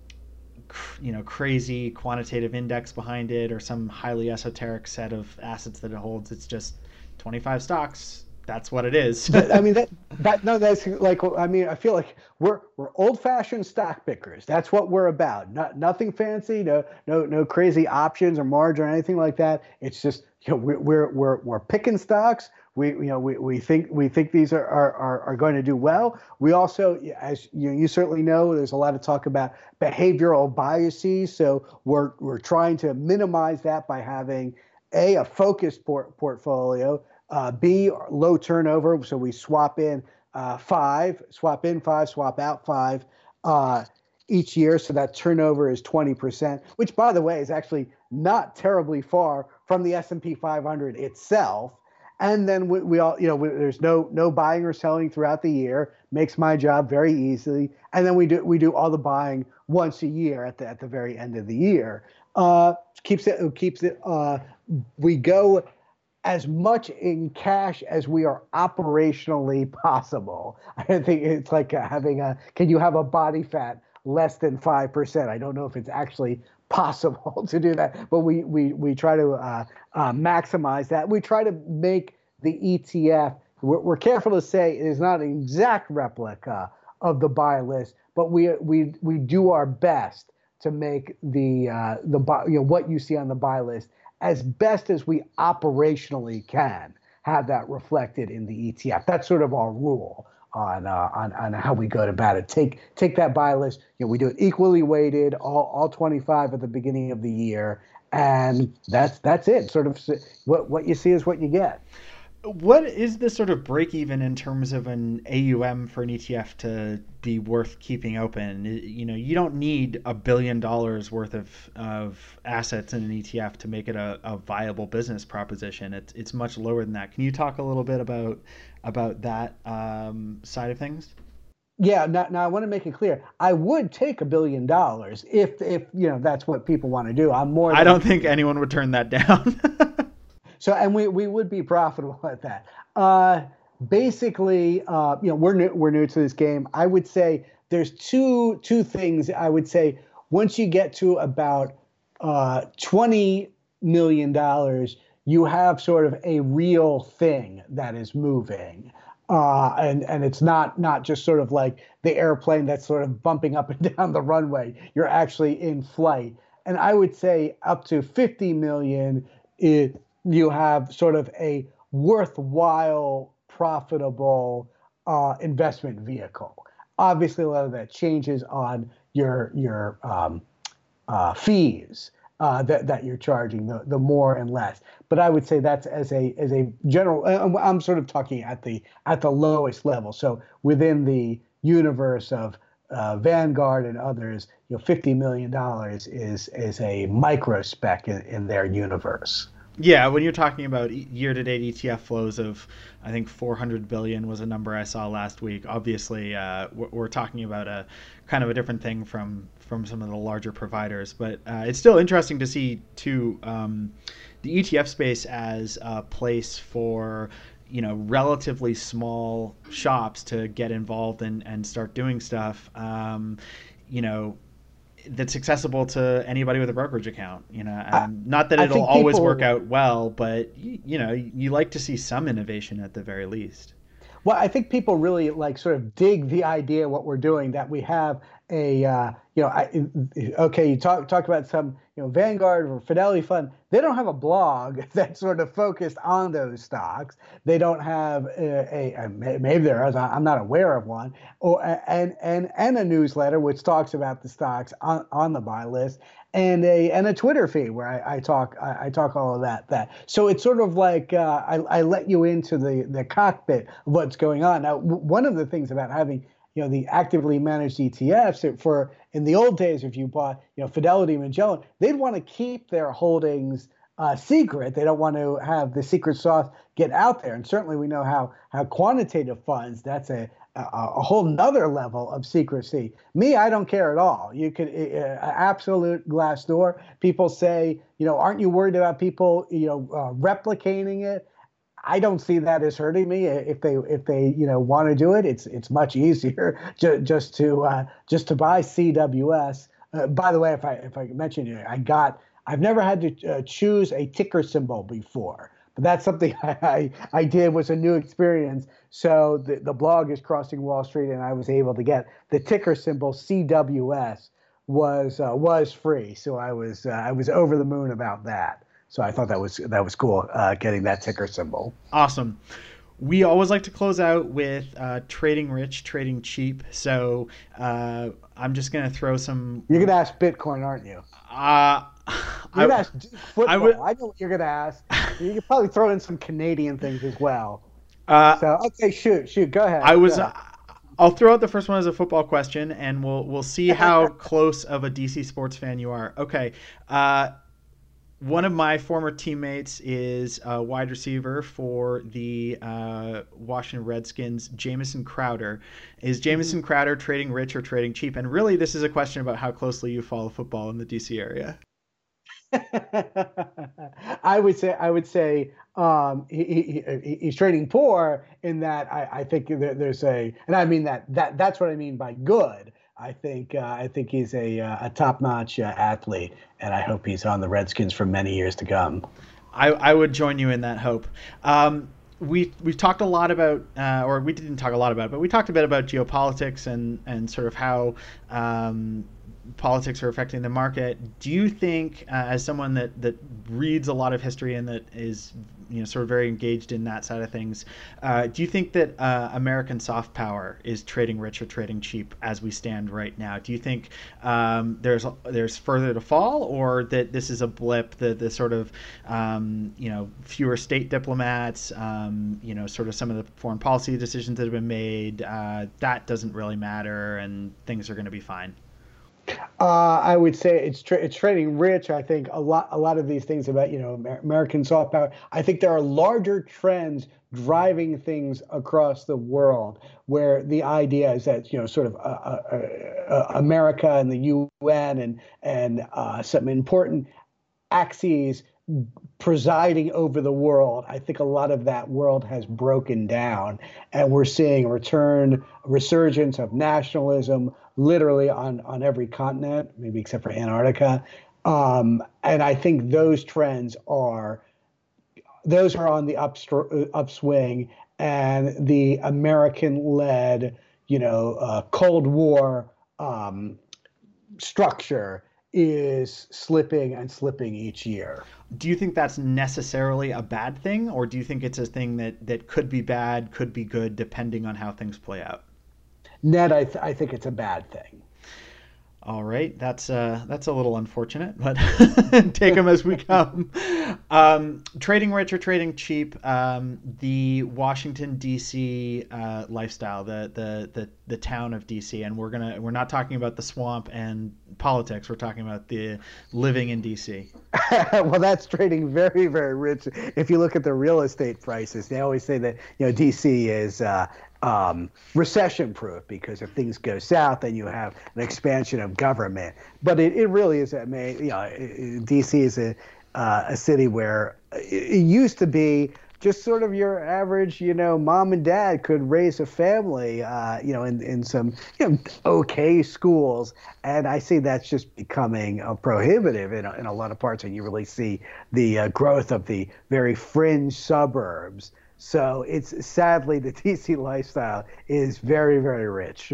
[1.01, 5.91] you know crazy quantitative index behind it or some highly esoteric set of assets that
[5.91, 6.75] it holds it's just
[7.17, 9.29] 25 stocks that's what it is.
[9.29, 12.89] but, I mean that that no, that's like I mean I feel like we're we're
[12.95, 14.45] old fashioned stock pickers.
[14.45, 15.53] That's what we're about.
[15.53, 19.63] Not nothing fancy, no no no crazy options or margin or anything like that.
[19.79, 22.49] It's just you know we're we're we're, we're picking stocks.
[22.75, 25.75] We you know we, we think we think these are, are are going to do
[25.75, 26.19] well.
[26.39, 31.35] We also as you you certainly know there's a lot of talk about behavioral biases.
[31.35, 34.55] So we're we're trying to minimize that by having
[34.93, 37.01] a a focused port- portfolio
[37.31, 39.03] uh, B, low turnover.
[39.03, 40.03] So we swap in
[40.33, 43.05] uh, five, swap in five, swap out five
[43.43, 43.85] uh,
[44.27, 44.77] each year.
[44.77, 49.81] So that turnover is 20%, which, by the way, is actually not terribly far from
[49.81, 51.73] the S&P 500 itself.
[52.21, 55.41] And then we, we all, you know, we, there's no no buying or selling throughout
[55.41, 55.93] the year.
[56.11, 57.71] Makes my job very easy.
[57.93, 60.79] And then we do we do all the buying once a year at the at
[60.79, 62.03] the very end of the year.
[62.35, 63.99] Uh, keeps it keeps it.
[64.05, 64.37] Uh,
[64.97, 65.67] we go
[66.23, 70.59] as much in cash as we are operationally possible.
[70.77, 75.27] I think it's like having a can you have a body fat less than 5%?
[75.27, 76.39] I don't know if it's actually
[76.71, 81.07] possible to do that, but we we we try to uh, uh, maximize that.
[81.07, 83.35] We try to make the ETF.
[83.61, 87.93] We're, we're, careful to say it is not an exact replica of the buy list,
[88.15, 92.63] but we we we do our best to make the uh, the buy, you know
[92.63, 93.89] what you see on the buy list
[94.21, 96.93] as best as we operationally can
[97.23, 99.05] have that reflected in the ETF.
[99.05, 102.47] That's sort of our rule on uh, on on how we go about it.
[102.47, 103.79] Take take that buy list.
[103.99, 107.31] You know, we do it equally weighted, all all 25 at the beginning of the
[107.31, 107.81] year,
[108.11, 109.71] and that's that's it.
[109.71, 109.99] Sort of
[110.45, 111.81] what what you see is what you get
[112.43, 116.57] what is the sort of break even in terms of an AUM for an ETF
[116.57, 118.65] to be worth keeping open?
[118.65, 123.57] You know, you don't need a billion dollars worth of, of assets in an ETF
[123.57, 125.93] to make it a, a viable business proposition.
[125.93, 127.11] It's it's much lower than that.
[127.11, 128.39] Can you talk a little bit about
[128.83, 131.13] about that um, side of things?
[131.77, 133.23] Yeah, now, now I want to make it clear.
[133.39, 137.13] I would take a billion dollars if if you know that's what people want to
[137.13, 137.31] do.
[137.31, 137.75] I'm more.
[137.75, 139.59] I don't think anyone would turn that down.
[140.61, 142.67] So, and we, we would be profitable at that.
[142.95, 143.41] Uh,
[143.89, 146.67] basically, uh, you know, we're new, we're new to this game.
[146.73, 149.29] I would say there's two two things.
[149.31, 151.73] I would say once you get to about
[152.21, 153.49] uh, twenty
[153.81, 154.97] million dollars,
[155.31, 158.91] you have sort of a real thing that is moving.
[159.29, 163.23] Uh, and and it's not not just sort of like the airplane that's sort of
[163.23, 164.75] bumping up and down the runway.
[164.93, 169.25] You're actually in flight, and I would say up to 50 million,
[169.57, 174.69] it, you have sort of a worthwhile, profitable
[175.07, 176.55] uh, investment vehicle.
[176.97, 180.41] Obviously, a lot of that changes on your your um,
[181.07, 182.11] uh, fees
[182.41, 184.81] uh, that that you're charging, the the more and less.
[185.09, 187.23] But I would say that's as a as a general.
[187.57, 190.11] I'm sort of talking at the at the lowest level.
[190.11, 192.57] So within the universe of
[192.89, 198.21] uh, Vanguard and others, you know, fifty million dollars is is a micro speck in,
[198.21, 199.49] in their universe.
[199.77, 202.67] Yeah, when you're talking about year-to-date ETF flows of,
[203.03, 205.65] I think 400 billion was a number I saw last week.
[205.65, 207.85] Obviously, uh, we're talking about a
[208.27, 211.79] kind of a different thing from from some of the larger providers, but uh, it's
[211.79, 213.93] still interesting to see too um,
[214.41, 217.29] the ETF space as a place for
[217.69, 222.69] you know relatively small shops to get involved and and start doing stuff.
[222.75, 223.37] Um,
[223.89, 224.37] you know
[225.09, 227.45] that's accessible to anybody with a brokerage account.
[227.51, 231.11] You know, um, not that it'll always people, work out well, but you, you know,
[231.11, 233.73] you like to see some innovation at the very least.
[234.23, 237.69] Well, I think people really like sort of dig the idea what we're doing that
[237.69, 238.21] we have
[238.51, 239.69] a uh, you know I,
[240.37, 244.07] okay you talk talk about some you know Vanguard or Fidelity Fund they don't have
[244.07, 247.17] a blog that's sort of focused on those stocks.
[247.45, 251.63] They don't have a, a, a maybe there is I'm not aware of one or
[251.87, 255.99] and and and a newsletter which talks about the stocks on, on the buy list
[256.33, 259.41] and a and a Twitter feed where I, I talk I, I, talk all of
[259.41, 259.89] that that.
[260.05, 263.93] So it's sort of like uh, I, I let you into the the cockpit of
[263.93, 264.61] what's going on.
[264.61, 269.23] Now one of the things about having you know the actively managed ETFs for in
[269.23, 272.91] the old days if you bought you know Fidelity Magellan they'd want to keep their
[272.91, 273.69] holdings
[274.01, 274.73] uh, secret.
[274.73, 277.35] They don't want to have the secret sauce get out there.
[277.35, 282.11] And certainly we know how how quantitative funds that's a a, a whole nother level
[282.11, 282.93] of secrecy.
[283.13, 284.31] Me I don't care at all.
[284.33, 286.81] You could uh, absolute glass door.
[286.99, 291.27] People say you know aren't you worried about people you know uh, replicating it
[291.83, 293.25] I don't see that as hurting me.
[293.25, 297.03] If they if they you know want to do it, it's it's much easier just,
[297.03, 299.67] just to uh, just to buy CWS.
[299.93, 303.01] Uh, by the way, if I if I mention it, I got I've never had
[303.01, 307.69] to uh, choose a ticker symbol before, but that's something I, I, I did was
[307.69, 308.67] a new experience.
[308.89, 312.39] So the the blog is Crossing Wall Street, and I was able to get the
[312.39, 314.29] ticker symbol CWS
[314.67, 316.13] was uh, was free.
[316.15, 318.63] So I was uh, I was over the moon about that.
[318.91, 321.73] So I thought that was that was cool, uh, getting that ticker symbol.
[321.93, 322.37] Awesome.
[322.99, 326.61] We always like to close out with uh, trading rich, trading cheap.
[326.71, 329.63] So uh, I'm just gonna throw some.
[329.69, 331.01] You're gonna ask Bitcoin, aren't you?
[331.31, 331.85] Uh,
[332.53, 332.91] you're gonna ask
[333.33, 333.47] football.
[333.47, 333.75] I, would...
[333.77, 334.83] I know what you're gonna ask.
[335.21, 337.63] you could probably throw in some Canadian things as well.
[338.09, 339.83] Uh, so okay, shoot, shoot, go ahead.
[339.83, 340.19] I was.
[340.99, 344.07] I'll throw out the first one as a football question, and we'll we'll see how
[344.27, 346.13] close of a DC sports fan you are.
[346.17, 346.51] Okay,
[346.89, 347.29] uh,
[348.21, 355.03] one of my former teammates is a wide receiver for the uh, Washington Redskins, Jamison
[355.03, 355.59] Crowder.
[356.01, 356.67] Is Jamison mm-hmm.
[356.67, 358.15] Crowder trading rich or trading cheap?
[358.15, 361.19] And really, this is a question about how closely you follow football in the DC
[361.19, 361.57] area.
[364.23, 369.07] I would say I would say um, he, he, he's trading poor in that I,
[369.11, 372.70] I think there's a and I mean that that that's what I mean by good.
[373.01, 376.81] I think uh, I think he's a uh, a top notch uh, athlete, and I
[376.81, 379.07] hope he's on the Redskins for many years to come.
[379.53, 381.07] I, I would join you in that hope.
[381.43, 381.89] Um,
[382.19, 385.11] we we've talked a lot about, uh, or we didn't talk a lot about, it,
[385.11, 387.95] but we talked a bit about geopolitics and and sort of how
[388.29, 389.03] um,
[389.57, 390.97] politics are affecting the market.
[391.19, 393.17] Do you think, uh, as someone that that
[393.49, 395.33] reads a lot of history and that is
[395.69, 397.65] you know sort of very engaged in that side of things,
[398.03, 402.13] uh, do you think that uh, American soft power is trading rich or trading cheap
[402.21, 403.39] as we stand right now?
[403.39, 403.89] Do you think
[404.23, 407.95] um, there's there's further to fall, or that this is a blip?
[407.97, 408.71] The the sort of
[409.07, 413.59] um, you know fewer state diplomats, um, you know, sort of some of the foreign
[413.59, 415.21] policy decisions that have been made.
[415.21, 418.53] Uh, that doesn't really matter, and things are going to be fine.
[419.59, 421.89] Uh, I would say it's tra- it's trading rich.
[421.89, 424.91] I think a lot a lot of these things about you know Amer- American soft
[424.91, 425.11] power.
[425.31, 431.25] I think there are larger trends driving things across the world where the idea is
[431.25, 432.67] that you know sort of uh, uh,
[433.07, 434.17] uh America and the
[434.61, 437.07] UN and and uh, some important
[437.71, 438.43] axes
[439.19, 440.85] presiding over the world.
[440.87, 443.59] I think a lot of that world has broken down,
[443.93, 449.99] and we're seeing a return, a resurgence of nationalism, literally on on every continent, maybe
[449.99, 451.03] except for Antarctica.
[451.45, 454.43] Um, and I think those trends are
[455.43, 460.55] those are on the upstr- upswing, and the American-led,
[460.87, 463.57] you know, uh, Cold War um,
[464.37, 465.23] structure
[465.53, 468.23] is slipping and slipping each year.
[468.57, 471.97] Do you think that's necessarily a bad thing, or do you think it's a thing
[471.97, 475.43] that, that could be bad, could be good, depending on how things play out?
[476.23, 478.01] Ned, I, th- I think it's a bad thing.
[479.03, 481.55] All right, that's uh, that's a little unfortunate, but
[482.33, 483.49] take them as we come.
[484.09, 489.05] Um, trading rich or trading cheap, um, the Washington D.C.
[489.09, 492.03] Uh, lifestyle, the, the the the town of D.C.
[492.03, 495.09] And we're gonna we're not talking about the swamp and politics.
[495.09, 495.97] We're talking about the
[496.33, 497.31] living in D.C.
[497.93, 499.87] well, that's trading very very rich.
[500.15, 503.49] If you look at the real estate prices, they always say that you know D.C.
[503.49, 504.07] is uh,
[504.41, 509.55] um, recession proof because if things go south, then you have an expansion of government.
[509.83, 511.49] But it, it really is, I mean, you know,
[512.05, 512.75] DC is a,
[513.15, 517.97] uh, a city where it used to be just sort of your average, you know,
[517.97, 521.99] mom and dad could raise a family, uh, you know, in, in some you know,
[522.25, 523.53] okay schools.
[523.83, 527.43] And I see that's just becoming uh, prohibitive in a, in a lot of parts.
[527.43, 528.21] And you really see
[528.53, 531.71] the uh, growth of the very fringe suburbs
[532.01, 536.33] so it's sadly the DC lifestyle is very very rich.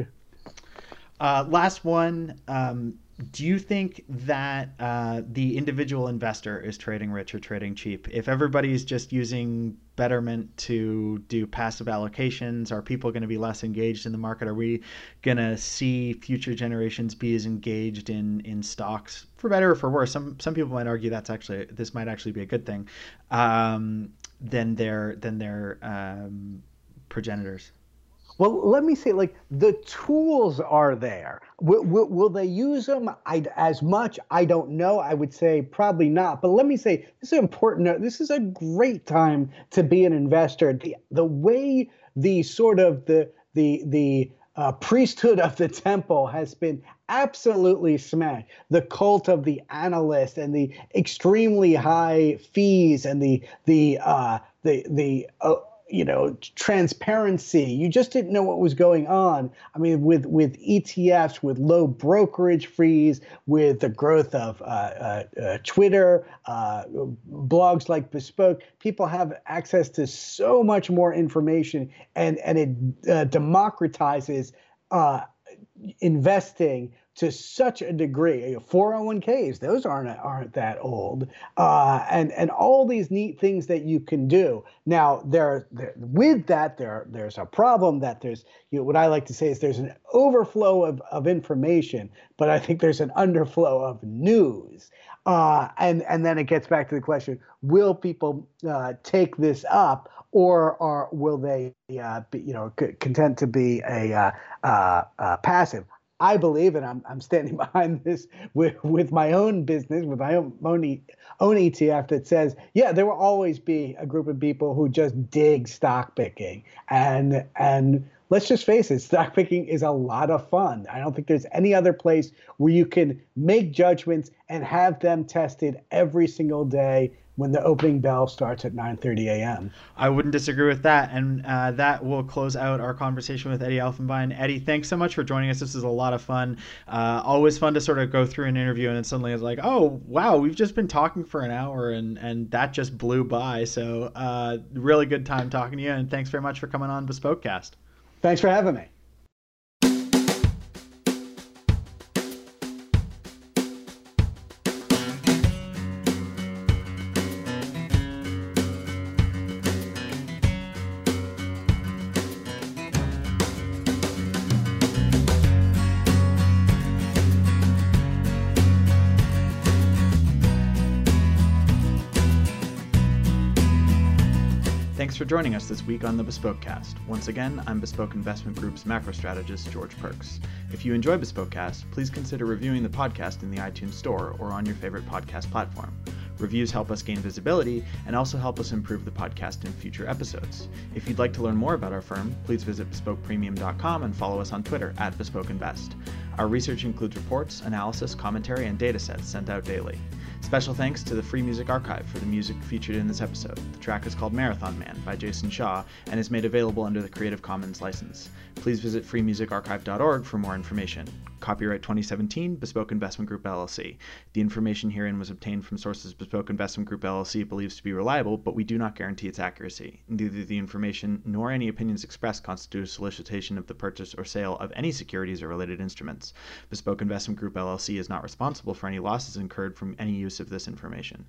[1.19, 2.39] Uh, last one.
[2.47, 2.97] Um,
[3.31, 8.07] do you think that uh, the individual investor is trading rich or trading cheap?
[8.11, 13.63] If everybody's just using Betterment to do passive allocations, are people going to be less
[13.63, 14.47] engaged in the market?
[14.47, 14.83] Are we
[15.23, 19.89] going to see future generations be as engaged in in stocks for better or for
[19.89, 20.11] worse?
[20.11, 22.87] Some some people might argue that's actually this might actually be a good thing.
[23.31, 26.61] Um, than their than their um,
[27.09, 27.71] progenitors.
[28.37, 31.41] Well, let me say, like the tools are there.
[31.59, 34.19] Will, will, will they use them I, as much?
[34.29, 34.99] I don't know.
[34.99, 36.41] I would say probably not.
[36.41, 38.01] But let me say, this is important.
[38.01, 40.73] This is a great time to be an investor.
[40.73, 46.53] The the way the sort of the the the uh, priesthood of the temple has
[46.53, 48.47] been absolutely smashed.
[48.69, 54.85] The cult of the analyst and the extremely high fees and the the uh, the
[54.89, 55.55] the uh,
[55.89, 60.59] you know transparency you just didn't know what was going on i mean with with
[60.59, 66.83] etfs with low brokerage fees with the growth of uh, uh, uh, twitter uh,
[67.31, 74.51] blogs like bespoke people have access to so much more information and and it democratizes
[74.91, 75.21] uh,
[75.99, 78.55] investing to such a degree.
[78.69, 83.99] 401ks, those aren't aren't that old, uh, and and all these neat things that you
[83.99, 84.63] can do.
[84.85, 89.07] Now there, there with that there there's a problem that there's you know, what I
[89.07, 93.11] like to say is there's an overflow of, of information, but I think there's an
[93.17, 94.91] underflow of news.
[95.25, 99.65] Uh, and and then it gets back to the question: Will people uh, take this
[99.69, 104.31] up, or are will they, uh, be, you know, c- content to be a uh,
[104.63, 105.85] uh, uh, passive?
[106.19, 110.35] I believe, and I'm, I'm standing behind this with, with my own business, with my
[110.35, 111.01] own, own,
[111.39, 115.29] own ETF that says, yeah, there will always be a group of people who just
[115.29, 116.63] dig stock picking.
[116.89, 120.87] And, and let's just face it, stock picking is a lot of fun.
[120.91, 125.23] I don't think there's any other place where you can make judgments and have them
[125.25, 129.71] tested every single day when the opening bell starts at 9:30 a.m.
[129.95, 133.77] I wouldn't disagree with that, and uh, that will close out our conversation with Eddy
[133.77, 134.37] Elfenbein.
[134.37, 135.59] Eddy, thanks so much for joining us.
[135.59, 136.57] This is a lot of fun.
[136.87, 139.59] Uh, always fun to sort of go through an interview and then suddenly it's like,
[139.63, 143.63] oh wow, we've just been talking for an hour and and that just blew by.
[143.63, 147.07] So uh, really good time talking to you, and thanks very much for coming on
[147.07, 147.71] Bespokecast.
[148.21, 148.87] Thanks for having me.
[175.27, 177.05] Joining us this week on the Bespokecast.
[177.05, 180.39] Once again, I'm Bespoke Investment Group's macro strategist, George Pearkes.
[180.71, 184.65] If you enjoy Bespokecast, please consider reviewing the podcast in the iTunes Store or on
[184.65, 185.93] your favorite podcast platform.
[186.37, 190.69] Reviews help us gain visibility and also help us improve the podcast in future episodes.
[190.95, 194.53] If you'd like to learn more about our firm, please visit bespokepremium.com and follow us
[194.53, 195.93] on Twitter at BespokeInvest.
[196.37, 199.99] Our research includes reports, analysis, commentary, and datasets sent out daily.
[200.47, 203.59] Special thanks to the Free Music Archive for the music featured in this episode.
[203.73, 207.09] The track is called Marathon Man by Jason Shaw and is made available under the
[207.09, 208.29] Creative Commons license.
[208.55, 211.05] Please visit freemusicarchive.org for more information.
[211.39, 213.97] Copyright 2017, Bespoke Investment Group LLC.
[214.33, 218.37] The information herein was obtained from sources Bespoke Investment Group LLC believes to be reliable,
[218.37, 220.01] but we do not guarantee its accuracy.
[220.07, 224.57] Neither the information nor any opinions expressed constitute a solicitation of the purchase or sale
[224.57, 226.33] of any securities or related instruments.
[226.69, 230.49] Bespoke Investment Group LLC is not responsible for any losses incurred from any use of
[230.49, 231.25] this information.